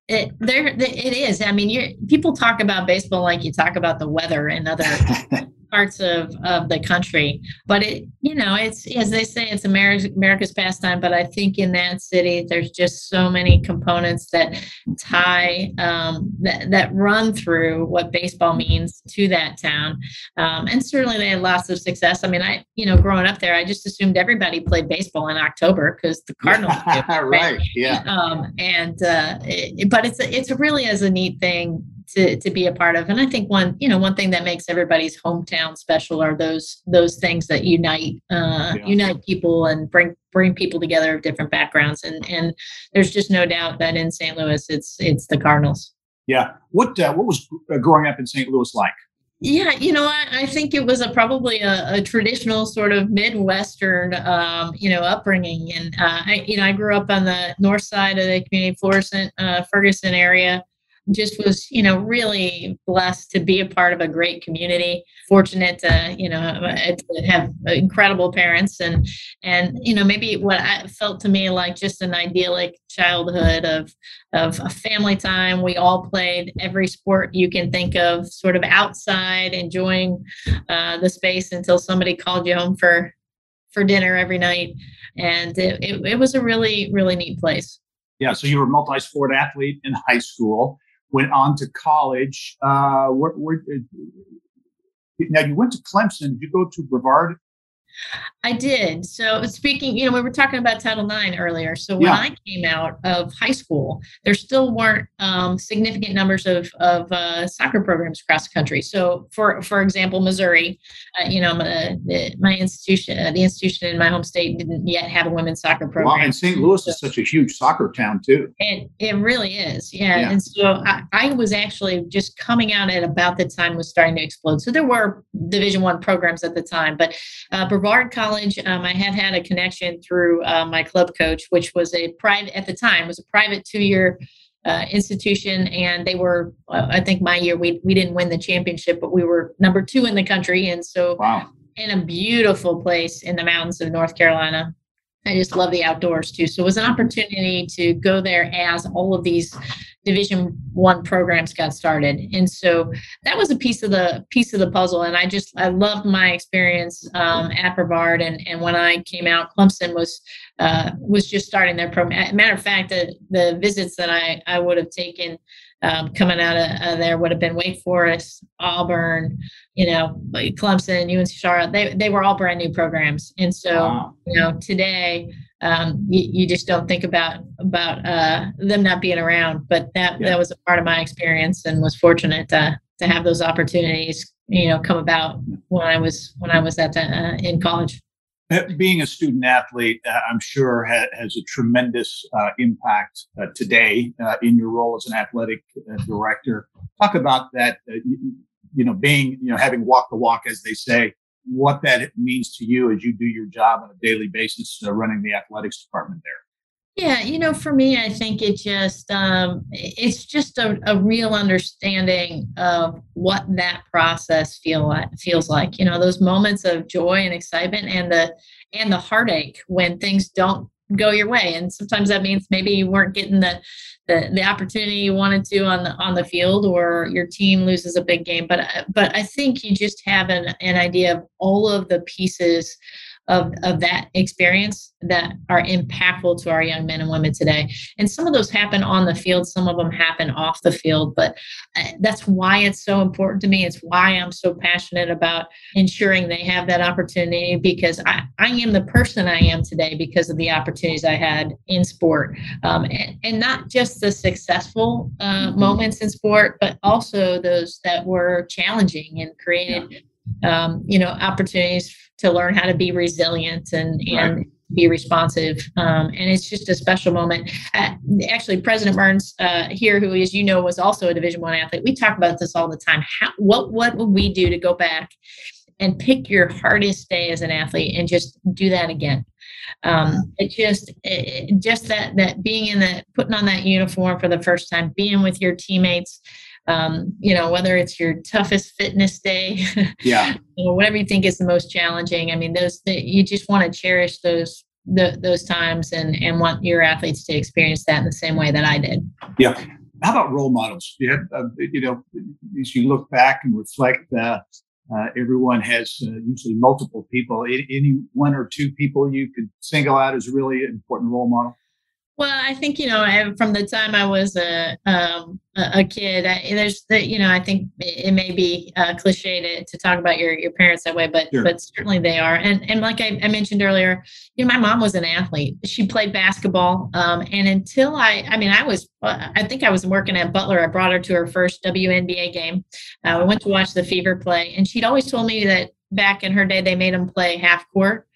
It, 0.08 0.32
there, 0.40 0.68
it 0.68 0.80
is. 0.80 1.42
I 1.42 1.52
mean, 1.52 1.68
you 1.68 1.94
people 2.06 2.34
talk 2.34 2.60
about 2.60 2.86
baseball 2.86 3.22
like 3.22 3.44
you 3.44 3.52
talk 3.52 3.76
about 3.76 3.98
the 3.98 4.08
weather 4.08 4.48
and 4.48 4.66
other 4.66 4.84
parts 5.70 6.00
of, 6.00 6.34
of 6.44 6.68
the 6.68 6.80
country. 6.80 7.40
But 7.66 7.82
it, 7.82 8.04
you 8.20 8.34
know, 8.34 8.54
it's 8.54 8.86
as 8.96 9.10
they 9.10 9.24
say, 9.24 9.48
it's 9.48 9.64
America's, 9.64 10.06
America's 10.16 10.52
pastime. 10.52 11.00
But 11.00 11.12
I 11.12 11.24
think 11.24 11.58
in 11.58 11.72
that 11.72 12.02
city, 12.02 12.46
there's 12.48 12.70
just 12.70 13.08
so 13.08 13.30
many 13.30 13.60
components 13.60 14.30
that 14.30 14.62
tie 14.98 15.72
um, 15.78 16.32
that 16.40 16.70
that 16.70 16.94
run 16.94 17.32
through 17.32 17.86
what 17.86 18.12
baseball 18.12 18.54
means 18.54 19.02
to 19.08 19.28
that 19.28 19.58
town. 19.60 20.00
Um, 20.36 20.66
and 20.66 20.84
certainly 20.84 21.18
they 21.18 21.30
had 21.30 21.42
lots 21.42 21.70
of 21.70 21.78
success. 21.78 22.24
I 22.24 22.28
mean, 22.28 22.42
I, 22.42 22.64
you 22.74 22.86
know, 22.86 22.96
growing 22.96 23.26
up 23.26 23.38
there, 23.38 23.54
I 23.54 23.64
just 23.64 23.86
assumed 23.86 24.16
everybody 24.16 24.60
played 24.60 24.88
baseball 24.88 25.28
in 25.28 25.36
October 25.36 25.98
because 26.00 26.22
the 26.24 26.34
Cardinals. 26.34 26.74
right? 26.86 27.22
right? 27.22 27.60
Yeah. 27.74 28.04
Um, 28.18 28.52
and 28.58 29.00
uh, 29.02 29.38
it, 29.42 29.90
but 29.90 30.04
it's 30.04 30.18
a, 30.18 30.34
it's 30.34 30.50
really 30.50 30.86
as 30.86 31.02
a 31.02 31.10
neat 31.10 31.38
thing 31.40 31.84
to 32.14 32.38
to 32.38 32.50
be 32.50 32.66
a 32.66 32.72
part 32.72 32.96
of. 32.96 33.08
And 33.08 33.20
I 33.20 33.26
think 33.26 33.48
one 33.50 33.76
you 33.78 33.88
know 33.88 33.98
one 33.98 34.14
thing 34.14 34.30
that 34.30 34.44
makes 34.44 34.68
everybody's 34.68 35.20
hometown 35.20 35.76
special 35.76 36.22
are 36.22 36.36
those 36.36 36.82
those 36.86 37.16
things 37.16 37.46
that 37.48 37.64
unite 37.64 38.22
uh, 38.30 38.74
yeah. 38.76 38.86
unite 38.86 39.24
people 39.24 39.66
and 39.66 39.90
bring 39.90 40.14
bring 40.32 40.54
people 40.54 40.80
together 40.80 41.16
of 41.16 41.22
different 41.22 41.50
backgrounds. 41.50 42.04
And 42.04 42.28
and 42.28 42.54
there's 42.92 43.10
just 43.10 43.30
no 43.30 43.46
doubt 43.46 43.78
that 43.78 43.96
in 43.96 44.10
St. 44.10 44.36
Louis, 44.36 44.64
it's 44.68 44.96
it's 44.98 45.26
the 45.26 45.38
Cardinals. 45.38 45.92
Yeah. 46.26 46.52
What 46.70 46.98
uh, 46.98 47.12
what 47.14 47.26
was 47.26 47.48
uh, 47.72 47.78
growing 47.78 48.06
up 48.06 48.18
in 48.18 48.26
St. 48.26 48.48
Louis 48.48 48.74
like? 48.74 48.92
Yeah, 49.40 49.70
you 49.74 49.92
know, 49.92 50.04
I, 50.04 50.26
I 50.32 50.46
think 50.46 50.74
it 50.74 50.84
was 50.84 51.00
a, 51.00 51.10
probably 51.10 51.60
a, 51.60 51.94
a, 51.94 52.02
traditional 52.02 52.66
sort 52.66 52.90
of 52.90 53.08
Midwestern, 53.08 54.14
um, 54.14 54.72
you 54.76 54.90
know, 54.90 55.02
upbringing. 55.02 55.72
And, 55.72 55.94
uh, 55.96 56.22
I, 56.26 56.44
you 56.44 56.56
know, 56.56 56.64
I 56.64 56.72
grew 56.72 56.96
up 56.96 57.08
on 57.08 57.24
the 57.24 57.54
north 57.60 57.82
side 57.82 58.18
of 58.18 58.26
the 58.26 58.42
community, 58.42 58.76
Florissant, 58.80 59.32
uh, 59.38 59.62
Ferguson 59.72 60.12
area 60.12 60.64
just 61.10 61.42
was 61.44 61.70
you 61.70 61.82
know 61.82 61.98
really 61.98 62.78
blessed 62.86 63.30
to 63.30 63.40
be 63.40 63.60
a 63.60 63.66
part 63.66 63.92
of 63.92 64.00
a 64.00 64.08
great 64.08 64.42
community. 64.42 65.02
Fortunate 65.28 65.78
to 65.80 66.14
you 66.18 66.28
know 66.28 66.72
have 67.26 67.50
incredible 67.66 68.32
parents 68.32 68.80
and 68.80 69.06
and 69.42 69.78
you 69.82 69.94
know 69.94 70.04
maybe 70.04 70.36
what 70.36 70.60
i 70.60 70.86
felt 70.86 71.20
to 71.20 71.28
me 71.28 71.50
like 71.50 71.76
just 71.76 72.02
an 72.02 72.14
idyllic 72.14 72.78
childhood 72.88 73.64
of 73.64 73.92
of 74.32 74.60
a 74.60 74.68
family 74.68 75.16
time. 75.16 75.62
We 75.62 75.76
all 75.76 76.06
played 76.08 76.52
every 76.60 76.86
sport 76.86 77.34
you 77.34 77.48
can 77.50 77.70
think 77.70 77.96
of 77.96 78.26
sort 78.30 78.56
of 78.56 78.62
outside 78.64 79.52
enjoying 79.54 80.24
uh, 80.68 80.98
the 80.98 81.08
space 81.08 81.52
until 81.52 81.78
somebody 81.78 82.14
called 82.14 82.46
you 82.46 82.54
home 82.54 82.76
for 82.76 83.14
for 83.72 83.84
dinner 83.84 84.16
every 84.16 84.38
night. 84.38 84.74
And 85.16 85.56
it, 85.58 85.82
it, 85.82 86.06
it 86.06 86.18
was 86.18 86.34
a 86.34 86.42
really 86.42 86.90
really 86.92 87.16
neat 87.16 87.38
place. 87.38 87.80
Yeah 88.18 88.32
so 88.32 88.46
you 88.46 88.58
were 88.58 88.64
a 88.64 88.68
multi-sport 88.68 89.32
athlete 89.32 89.80
in 89.84 89.94
high 90.06 90.18
school 90.18 90.78
went 91.10 91.32
on 91.32 91.56
to 91.56 91.66
college. 91.70 92.56
Uh, 92.62 93.08
where, 93.08 93.32
where, 93.32 93.62
now 95.18 95.40
you 95.40 95.54
went 95.54 95.72
to 95.72 95.78
Clemson. 95.78 96.38
Did 96.38 96.42
you 96.42 96.50
go 96.50 96.68
to 96.72 96.82
Brevard? 96.82 97.36
I 98.44 98.52
did. 98.52 99.04
So 99.04 99.42
speaking, 99.44 99.96
you 99.96 100.06
know, 100.06 100.12
we 100.12 100.22
were 100.22 100.30
talking 100.30 100.58
about 100.58 100.80
Title 100.80 101.10
IX 101.10 101.36
earlier. 101.36 101.76
So 101.76 101.96
when 101.96 102.06
yeah. 102.06 102.14
I 102.14 102.36
came 102.46 102.64
out 102.64 102.98
of 103.04 103.32
high 103.34 103.52
school, 103.52 104.00
there 104.24 104.34
still 104.34 104.74
weren't 104.74 105.08
um, 105.18 105.58
significant 105.58 106.14
numbers 106.14 106.46
of, 106.46 106.70
of 106.80 107.10
uh, 107.12 107.46
soccer 107.46 107.80
programs 107.82 108.20
across 108.22 108.48
the 108.48 108.54
country. 108.54 108.80
So 108.80 109.28
for 109.32 109.60
for 109.62 109.82
example, 109.82 110.20
Missouri, 110.20 110.78
uh, 111.20 111.28
you 111.28 111.40
know, 111.40 111.54
my, 111.54 111.98
my 112.38 112.56
institution, 112.56 113.18
uh, 113.18 113.32
the 113.32 113.42
institution 113.42 113.88
in 113.88 113.98
my 113.98 114.08
home 114.08 114.24
state 114.24 114.58
didn't 114.58 114.86
yet 114.86 115.10
have 115.10 115.26
a 115.26 115.30
women's 115.30 115.60
soccer 115.60 115.88
program. 115.88 116.18
Wow, 116.18 116.24
and 116.24 116.34
St. 116.34 116.58
Louis 116.58 116.84
so, 116.84 116.90
is 116.90 117.00
such 117.00 117.18
a 117.18 117.22
huge 117.22 117.56
soccer 117.56 117.92
town 117.94 118.20
too. 118.24 118.52
It 118.58 118.90
it 118.98 119.16
really 119.16 119.58
is, 119.58 119.92
yeah. 119.92 120.20
yeah. 120.20 120.30
And 120.30 120.42
so 120.42 120.82
I, 120.86 121.02
I 121.12 121.32
was 121.32 121.52
actually 121.52 122.04
just 122.08 122.36
coming 122.38 122.72
out 122.72 122.88
at 122.90 123.02
about 123.02 123.36
the 123.36 123.46
time 123.46 123.76
was 123.76 123.90
starting 123.90 124.16
to 124.16 124.22
explode. 124.22 124.62
So 124.62 124.70
there 124.70 124.86
were 124.86 125.24
Division 125.48 125.82
One 125.82 126.00
programs 126.00 126.44
at 126.44 126.54
the 126.54 126.62
time, 126.62 126.96
but 126.96 127.14
uh, 127.52 127.68
Brevard 127.68 127.87
College, 128.10 128.58
um, 128.64 128.82
I 128.82 128.92
had 128.92 129.14
had 129.14 129.34
a 129.34 129.42
connection 129.42 130.00
through 130.00 130.44
uh, 130.44 130.64
my 130.66 130.82
club 130.82 131.10
coach, 131.16 131.46
which 131.50 131.72
was 131.74 131.94
a 131.94 132.12
private 132.12 132.56
at 132.56 132.66
the 132.66 132.74
time 132.74 133.06
was 133.06 133.18
a 133.18 133.24
private 133.24 133.64
two 133.64 133.82
year 133.82 134.18
uh, 134.64 134.84
institution, 134.90 135.68
and 135.68 136.06
they 136.06 136.14
were 136.14 136.52
uh, 136.68 136.88
I 136.90 137.00
think 137.00 137.22
my 137.22 137.36
year 137.36 137.56
we 137.56 137.80
we 137.84 137.94
didn't 137.94 138.14
win 138.14 138.28
the 138.28 138.38
championship, 138.38 139.00
but 139.00 139.12
we 139.12 139.24
were 139.24 139.54
number 139.58 139.82
two 139.82 140.04
in 140.04 140.14
the 140.14 140.24
country, 140.24 140.68
and 140.68 140.84
so 140.84 141.16
wow. 141.16 141.48
in 141.76 141.90
a 141.90 142.04
beautiful 142.04 142.82
place 142.82 143.22
in 143.22 143.36
the 143.36 143.44
mountains 143.44 143.80
of 143.80 143.90
North 143.90 144.14
Carolina. 144.14 144.74
I 145.26 145.34
just 145.34 145.56
love 145.56 145.70
the 145.70 145.84
outdoors 145.84 146.32
too. 146.32 146.46
So 146.46 146.62
it 146.62 146.64
was 146.64 146.76
an 146.76 146.90
opportunity 146.90 147.66
to 147.70 147.94
go 147.94 148.20
there 148.20 148.50
as 148.54 148.86
all 148.86 149.14
of 149.14 149.24
these 149.24 149.56
division 150.04 150.58
one 150.72 151.02
programs 151.02 151.52
got 151.52 151.74
started. 151.74 152.18
And 152.32 152.48
so 152.50 152.90
that 153.24 153.36
was 153.36 153.50
a 153.50 153.56
piece 153.56 153.82
of 153.82 153.90
the 153.90 154.24
piece 154.30 154.54
of 154.54 154.60
the 154.60 154.70
puzzle. 154.70 155.02
And 155.02 155.16
i 155.16 155.26
just 155.26 155.52
i 155.58 155.68
loved 155.68 156.06
my 156.06 156.30
experience 156.30 157.06
um, 157.14 157.50
at 157.50 157.74
brevard. 157.74 158.22
And 158.22 158.40
and 158.46 158.60
when 158.60 158.74
i 158.74 159.02
came 159.02 159.26
out 159.26 159.54
clemson 159.56 159.94
was 159.94 160.20
uh, 160.58 160.92
was 160.98 161.28
just 161.28 161.46
starting 161.46 161.76
their 161.76 161.90
program. 161.90 162.34
Matter 162.34 162.54
of 162.54 162.62
fact 162.62 162.88
the, 162.88 163.14
the 163.30 163.58
visits 163.60 163.96
that 163.96 164.08
i 164.08 164.40
i 164.46 164.58
would 164.58 164.78
have 164.78 164.90
taken 164.90 165.38
um, 165.82 166.12
coming 166.12 166.40
out 166.40 166.56
of, 166.56 166.92
of, 166.92 166.98
there 166.98 167.18
would 167.18 167.30
have 167.30 167.38
been 167.38 167.54
Wake 167.54 167.80
Forest, 167.82 168.44
Auburn, 168.58 169.38
you 169.74 169.86
know, 169.86 170.20
Clemson, 170.32 171.16
UNC 171.16 171.30
Charlotte. 171.30 171.72
They 171.72 171.94
they 171.94 172.10
were 172.10 172.24
all 172.24 172.36
brand 172.36 172.58
new 172.58 172.70
programs, 172.70 173.32
and 173.38 173.54
so 173.54 173.74
wow. 173.74 174.14
you 174.26 174.40
know 174.40 174.58
today 174.60 175.32
um, 175.60 176.06
you, 176.08 176.28
you, 176.32 176.48
just 176.48 176.66
don't 176.66 176.86
think 176.86 177.04
about 177.04 177.44
about 177.58 178.04
uh, 178.06 178.46
them 178.58 178.82
not 178.82 179.00
being 179.00 179.18
around. 179.18 179.68
But 179.68 179.92
that 179.94 180.20
yeah. 180.20 180.28
that 180.28 180.38
was 180.38 180.50
a 180.50 180.56
part 180.66 180.78
of 180.78 180.84
my 180.84 181.00
experience, 181.00 181.64
and 181.64 181.82
was 181.82 181.96
fortunate 181.96 182.48
to 182.50 182.78
to 182.98 183.06
have 183.06 183.24
those 183.24 183.42
opportunities, 183.42 184.32
you 184.48 184.68
know, 184.68 184.78
come 184.78 184.98
about 184.98 185.40
when 185.68 185.86
I 185.86 185.98
was 185.98 186.34
when 186.38 186.50
I 186.50 186.60
was 186.60 186.78
at 186.78 186.92
the, 186.92 187.02
uh, 187.02 187.36
in 187.36 187.60
college. 187.60 188.00
Uh, 188.50 188.62
being 188.78 189.02
a 189.02 189.06
student 189.06 189.44
athlete, 189.44 190.00
uh, 190.06 190.20
I'm 190.30 190.40
sure 190.40 190.84
ha- 190.84 191.08
has 191.12 191.36
a 191.36 191.42
tremendous 191.42 192.24
uh, 192.32 192.50
impact 192.58 193.26
uh, 193.38 193.46
today 193.54 194.12
in 194.40 194.56
your 194.56 194.70
role 194.70 194.96
as 194.96 195.06
an 195.06 195.12
athletic 195.12 195.62
director. 196.06 196.68
Talk 197.00 197.14
about 197.14 197.52
that. 197.52 197.78
You, 197.86 198.34
you 198.74 198.84
know, 198.84 198.94
being 198.94 199.38
you 199.42 199.50
know 199.50 199.56
having 199.56 199.84
walked 199.84 200.10
the 200.10 200.16
walk, 200.16 200.44
as 200.46 200.62
they 200.62 200.72
say, 200.72 201.14
what 201.44 201.82
that 201.82 202.12
means 202.16 202.56
to 202.56 202.64
you 202.64 202.92
as 202.92 203.02
you 203.02 203.12
do 203.12 203.24
your 203.24 203.46
job 203.46 203.80
on 203.82 203.90
a 203.90 203.94
daily 204.02 204.28
basis 204.28 204.80
uh, 204.86 204.92
running 204.92 205.22
the 205.22 205.34
athletics 205.34 205.82
department 205.82 206.22
there. 206.24 206.47
Yeah, 206.98 207.20
you 207.20 207.38
know, 207.38 207.54
for 207.54 207.72
me, 207.72 207.96
I 207.96 208.08
think 208.08 208.42
it 208.42 208.56
just 208.56 209.08
um, 209.12 209.64
it's 209.70 210.24
just 210.24 210.58
a, 210.58 210.80
a 210.84 210.96
real 211.00 211.32
understanding 211.32 212.52
of 212.56 213.00
what 213.12 213.44
that 213.54 213.82
process 213.92 214.58
feel 214.58 214.88
like, 214.88 215.08
feels 215.16 215.48
like. 215.48 215.78
You 215.78 215.84
know, 215.84 216.00
those 216.00 216.20
moments 216.20 216.64
of 216.64 216.88
joy 216.88 217.20
and 217.20 217.32
excitement, 217.32 217.86
and 217.86 218.10
the 218.10 218.34
and 218.72 218.92
the 218.92 218.98
heartache 218.98 219.60
when 219.68 219.98
things 219.98 220.28
don't 220.28 220.68
go 220.96 221.10
your 221.10 221.28
way 221.28 221.52
and 221.54 221.70
sometimes 221.70 222.08
that 222.08 222.22
means 222.22 222.46
maybe 222.50 222.70
you 222.70 222.86
weren't 222.90 223.14
getting 223.14 223.40
the, 223.40 223.60
the 224.06 224.30
the 224.32 224.42
opportunity 224.42 224.96
you 224.96 225.12
wanted 225.12 225.44
to 225.44 225.58
on 225.58 225.84
the 225.84 225.90
on 225.96 226.14
the 226.14 226.24
field 226.24 226.64
or 226.64 227.08
your 227.12 227.26
team 227.26 227.66
loses 227.66 227.94
a 227.94 228.02
big 228.02 228.24
game 228.24 228.46
but 228.48 228.60
but 228.88 229.14
i 229.14 229.22
think 229.22 229.62
you 229.62 229.74
just 229.74 230.02
have 230.06 230.30
an, 230.30 230.54
an 230.62 230.76
idea 230.76 231.14
of 231.14 231.26
all 231.38 231.68
of 231.68 231.88
the 231.88 232.00
pieces 232.00 232.74
of, 233.28 233.52
of 233.62 233.80
that 233.80 234.08
experience 234.14 234.94
that 235.02 235.34
are 235.48 235.62
impactful 235.62 236.42
to 236.42 236.50
our 236.50 236.62
young 236.62 236.86
men 236.86 237.00
and 237.00 237.10
women 237.10 237.32
today. 237.32 237.70
And 237.98 238.10
some 238.10 238.26
of 238.26 238.32
those 238.32 238.50
happen 238.50 238.82
on 238.82 239.06
the 239.06 239.14
field, 239.14 239.46
some 239.46 239.68
of 239.68 239.76
them 239.76 239.92
happen 239.92 240.30
off 240.30 240.62
the 240.62 240.72
field. 240.72 241.14
But 241.14 241.36
uh, 241.76 241.84
that's 242.00 242.26
why 242.26 242.58
it's 242.58 242.84
so 242.84 243.00
important 243.00 243.40
to 243.42 243.48
me. 243.48 243.64
It's 243.64 243.78
why 243.78 244.10
I'm 244.10 244.32
so 244.32 244.54
passionate 244.54 245.10
about 245.10 245.46
ensuring 245.74 246.28
they 246.28 246.42
have 246.44 246.66
that 246.68 246.80
opportunity 246.80 247.56
because 247.56 248.00
I, 248.06 248.22
I 248.38 248.48
am 248.48 248.72
the 248.72 248.82
person 248.82 249.28
I 249.28 249.38
am 249.38 249.62
today 249.62 249.94
because 249.94 250.30
of 250.30 250.36
the 250.36 250.50
opportunities 250.50 251.04
I 251.04 251.14
had 251.14 251.54
in 251.68 251.84
sport. 251.84 252.36
Um, 252.62 252.84
and, 252.84 253.16
and, 253.22 253.38
not 253.38 253.68
just 253.68 254.00
the 254.00 254.10
successful 254.10 255.12
uh, 255.20 255.48
mm-hmm. 255.48 255.60
moments 255.60 255.98
in 255.98 256.10
sport, 256.10 256.58
but 256.60 256.76
also 256.82 257.40
those 257.40 257.78
that 257.84 258.04
were 258.04 258.46
challenging 258.50 259.20
and 259.20 259.30
created. 259.38 260.02
Um, 260.42 260.82
you 260.86 260.98
know 260.98 261.08
opportunities 261.08 261.94
to 262.18 262.30
learn 262.30 262.54
how 262.54 262.66
to 262.66 262.74
be 262.74 262.92
resilient 262.92 263.72
and 263.72 264.00
and 264.08 264.36
right. 264.36 264.46
be 264.74 264.88
responsive. 264.88 265.58
Um, 265.76 266.08
and 266.08 266.30
it's 266.30 266.48
just 266.48 266.68
a 266.68 266.74
special 266.74 267.12
moment. 267.12 267.50
Uh, 267.74 267.94
actually, 268.28 268.60
President 268.60 268.96
Mearns 268.96 269.34
uh, 269.38 269.68
here, 269.70 270.00
who, 270.00 270.14
as 270.14 270.34
you 270.34 270.44
know, 270.44 270.62
was 270.62 270.78
also 270.78 271.08
a 271.08 271.14
Division 271.14 271.40
One 271.40 271.54
athlete, 271.54 271.82
we 271.84 271.94
talk 271.94 272.18
about 272.18 272.38
this 272.38 272.54
all 272.54 272.68
the 272.68 272.76
time. 272.76 273.02
How, 273.20 273.30
what 273.38 273.72
what 273.72 273.96
would 273.96 274.10
we 274.10 274.32
do 274.32 274.50
to 274.50 274.58
go 274.58 274.74
back 274.74 275.10
and 275.80 275.98
pick 275.98 276.28
your 276.28 276.48
hardest 276.48 277.08
day 277.08 277.30
as 277.30 277.40
an 277.40 277.50
athlete 277.50 277.96
and 277.96 278.08
just 278.08 278.38
do 278.52 278.68
that 278.70 278.90
again? 278.90 279.24
Um, 279.84 280.32
it 280.38 280.48
just 280.48 280.92
it, 281.04 281.60
just 281.60 281.86
that 281.86 282.16
that 282.16 282.42
being 282.42 282.66
in 282.66 282.80
that 282.80 283.06
putting 283.14 283.34
on 283.34 283.46
that 283.46 283.62
uniform 283.62 284.18
for 284.18 284.28
the 284.28 284.42
first 284.42 284.70
time, 284.70 284.92
being 284.96 285.22
with 285.22 285.40
your 285.40 285.54
teammates 285.54 286.20
um, 286.68 287.12
you 287.18 287.34
know, 287.34 287.50
whether 287.50 287.76
it's 287.76 287.98
your 287.98 288.14
toughest 288.22 288.74
fitness 288.78 289.18
day, 289.18 289.64
yeah, 290.02 290.36
or 290.56 290.76
whatever 290.76 290.96
you 290.96 291.04
think 291.04 291.24
is 291.24 291.38
the 291.38 291.46
most 291.46 291.70
challenging. 291.70 292.30
I 292.30 292.36
mean, 292.36 292.52
those 292.52 292.80
you 292.86 293.24
just 293.24 293.48
want 293.48 293.72
to 293.72 293.78
cherish 293.78 294.20
those 294.20 294.64
the, 294.86 295.18
those 295.20 295.44
times 295.44 295.92
and 295.92 296.14
and 296.22 296.40
want 296.40 296.62
your 296.62 296.82
athletes 296.82 297.24
to 297.24 297.34
experience 297.34 297.84
that 297.86 297.98
in 297.98 298.04
the 298.04 298.12
same 298.12 298.36
way 298.36 298.50
that 298.50 298.64
I 298.64 298.78
did. 298.78 299.08
Yeah. 299.38 299.58
How 300.02 300.12
about 300.12 300.30
role 300.30 300.50
models? 300.50 300.94
Yeah, 301.00 301.16
uh, 301.34 301.44
you 301.58 301.80
know, 301.80 302.04
as 302.60 302.72
you 302.74 302.88
look 302.88 303.10
back 303.10 303.40
and 303.42 303.56
reflect, 303.58 304.12
uh, 304.12 304.38
uh, 304.94 305.06
everyone 305.16 305.60
has 305.60 305.98
uh, 306.06 306.12
usually 306.24 306.54
multiple 306.54 307.08
people. 307.10 307.44
Any 307.44 308.00
one 308.12 308.32
or 308.32 308.46
two 308.46 308.70
people 308.72 309.12
you 309.12 309.32
could 309.34 309.50
single 309.58 309.96
out 309.96 310.14
as 310.14 310.28
really 310.28 310.62
important 310.62 311.10
role 311.10 311.28
model? 311.28 311.56
Well, 312.18 312.28
I 312.34 312.52
think 312.54 312.80
you 312.80 312.88
know, 312.88 313.32
from 313.36 313.52
the 313.52 313.64
time 313.64 313.94
I 313.94 314.04
was 314.04 314.34
a 314.34 314.76
um, 314.86 315.38
a 315.54 315.84
kid, 315.84 316.26
I, 316.26 316.42
there's 316.52 316.82
the 316.88 317.00
you 317.00 317.16
know, 317.16 317.30
I 317.30 317.38
think 317.38 317.68
it 317.78 318.12
may 318.12 318.32
be 318.32 318.72
uh, 318.74 318.96
cliche 318.96 319.40
to, 319.40 319.64
to 319.64 319.78
talk 319.78 320.00
about 320.00 320.18
your 320.18 320.36
your 320.36 320.50
parents 320.50 320.82
that 320.82 320.96
way, 320.96 321.06
but 321.06 321.28
sure. 321.32 321.44
but 321.44 321.60
certainly 321.60 322.00
they 322.00 322.18
are. 322.18 322.34
And 322.34 322.68
and 322.68 322.80
like 322.80 323.00
I, 323.00 323.20
I, 323.22 323.28
mentioned 323.28 323.62
earlier, 323.62 324.02
you 324.34 324.44
know, 324.44 324.52
my 324.52 324.58
mom 324.58 324.80
was 324.80 324.96
an 324.96 325.04
athlete. 325.04 325.58
She 325.64 325.86
played 325.86 326.12
basketball, 326.12 326.90
um, 326.92 327.24
and 327.30 327.46
until 327.46 327.94
I, 327.94 328.24
I 328.28 328.36
mean, 328.36 328.50
I 328.50 328.64
was, 328.64 328.88
uh, 329.00 329.28
I 329.36 329.44
think 329.44 329.62
I 329.62 329.70
was 329.70 329.86
working 329.86 330.16
at 330.16 330.32
Butler. 330.32 330.58
I 330.58 330.66
brought 330.66 330.90
her 330.90 330.98
to 330.98 331.14
her 331.14 331.28
first 331.28 331.62
WNBA 331.62 332.32
game. 332.32 332.64
Uh, 333.04 333.18
we 333.20 333.28
went 333.28 333.42
to 333.42 333.48
watch 333.48 333.74
the 333.74 333.84
Fever 333.84 334.16
play, 334.16 334.54
and 334.56 334.66
she'd 334.66 334.84
always 334.84 335.08
told 335.08 335.28
me 335.28 335.44
that 335.44 335.70
back 335.92 336.24
in 336.24 336.32
her 336.32 336.44
day 336.44 336.62
they 336.62 336.74
made 336.74 336.94
them 336.94 337.08
play 337.08 337.36
half 337.36 337.64
court. 337.72 338.08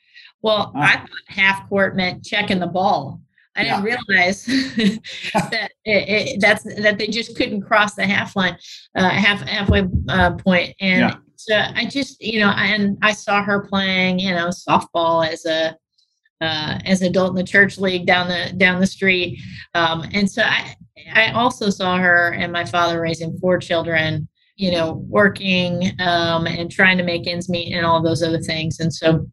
Well, 0.42 0.72
I 0.74 0.96
thought 0.96 1.08
half 1.28 1.68
court 1.68 1.94
meant 1.94 2.24
checking 2.24 2.58
the 2.58 2.66
ball. 2.66 3.20
I 3.56 3.64
didn't 3.64 3.82
realize 3.82 4.44
that 4.46 5.70
it, 5.84 6.08
it, 6.08 6.40
that's 6.40 6.64
that 6.64 6.98
they 6.98 7.08
just 7.08 7.36
couldn't 7.36 7.62
cross 7.62 7.94
the 7.94 8.06
half 8.06 8.34
line, 8.34 8.56
uh, 8.96 9.10
half 9.10 9.42
halfway 9.42 9.88
uh, 10.08 10.32
point. 10.32 10.74
And 10.80 11.00
yeah. 11.00 11.16
so 11.36 11.54
I 11.56 11.86
just, 11.86 12.22
you 12.22 12.40
know, 12.40 12.50
and 12.50 12.96
I 13.02 13.12
saw 13.12 13.42
her 13.42 13.66
playing, 13.66 14.20
you 14.20 14.32
know, 14.32 14.48
softball 14.48 15.26
as 15.26 15.44
a 15.44 15.76
uh, 16.40 16.78
as 16.84 17.02
an 17.02 17.08
adult 17.08 17.30
in 17.30 17.36
the 17.36 17.44
church 17.44 17.78
league 17.78 18.06
down 18.06 18.28
the 18.28 18.52
down 18.56 18.80
the 18.80 18.86
street. 18.86 19.38
Um, 19.74 20.04
and 20.12 20.30
so 20.30 20.42
I 20.42 20.74
I 21.14 21.32
also 21.32 21.70
saw 21.70 21.98
her 21.98 22.32
and 22.32 22.52
my 22.52 22.64
father 22.64 23.00
raising 23.00 23.36
four 23.38 23.58
children, 23.58 24.28
you 24.56 24.72
know, 24.72 25.04
working 25.08 25.92
um, 26.00 26.46
and 26.46 26.70
trying 26.70 26.96
to 26.98 27.04
make 27.04 27.26
ends 27.26 27.48
meet 27.48 27.74
and 27.74 27.84
all 27.84 28.02
those 28.02 28.22
other 28.22 28.40
things. 28.40 28.80
And 28.80 28.92
so 28.92 29.26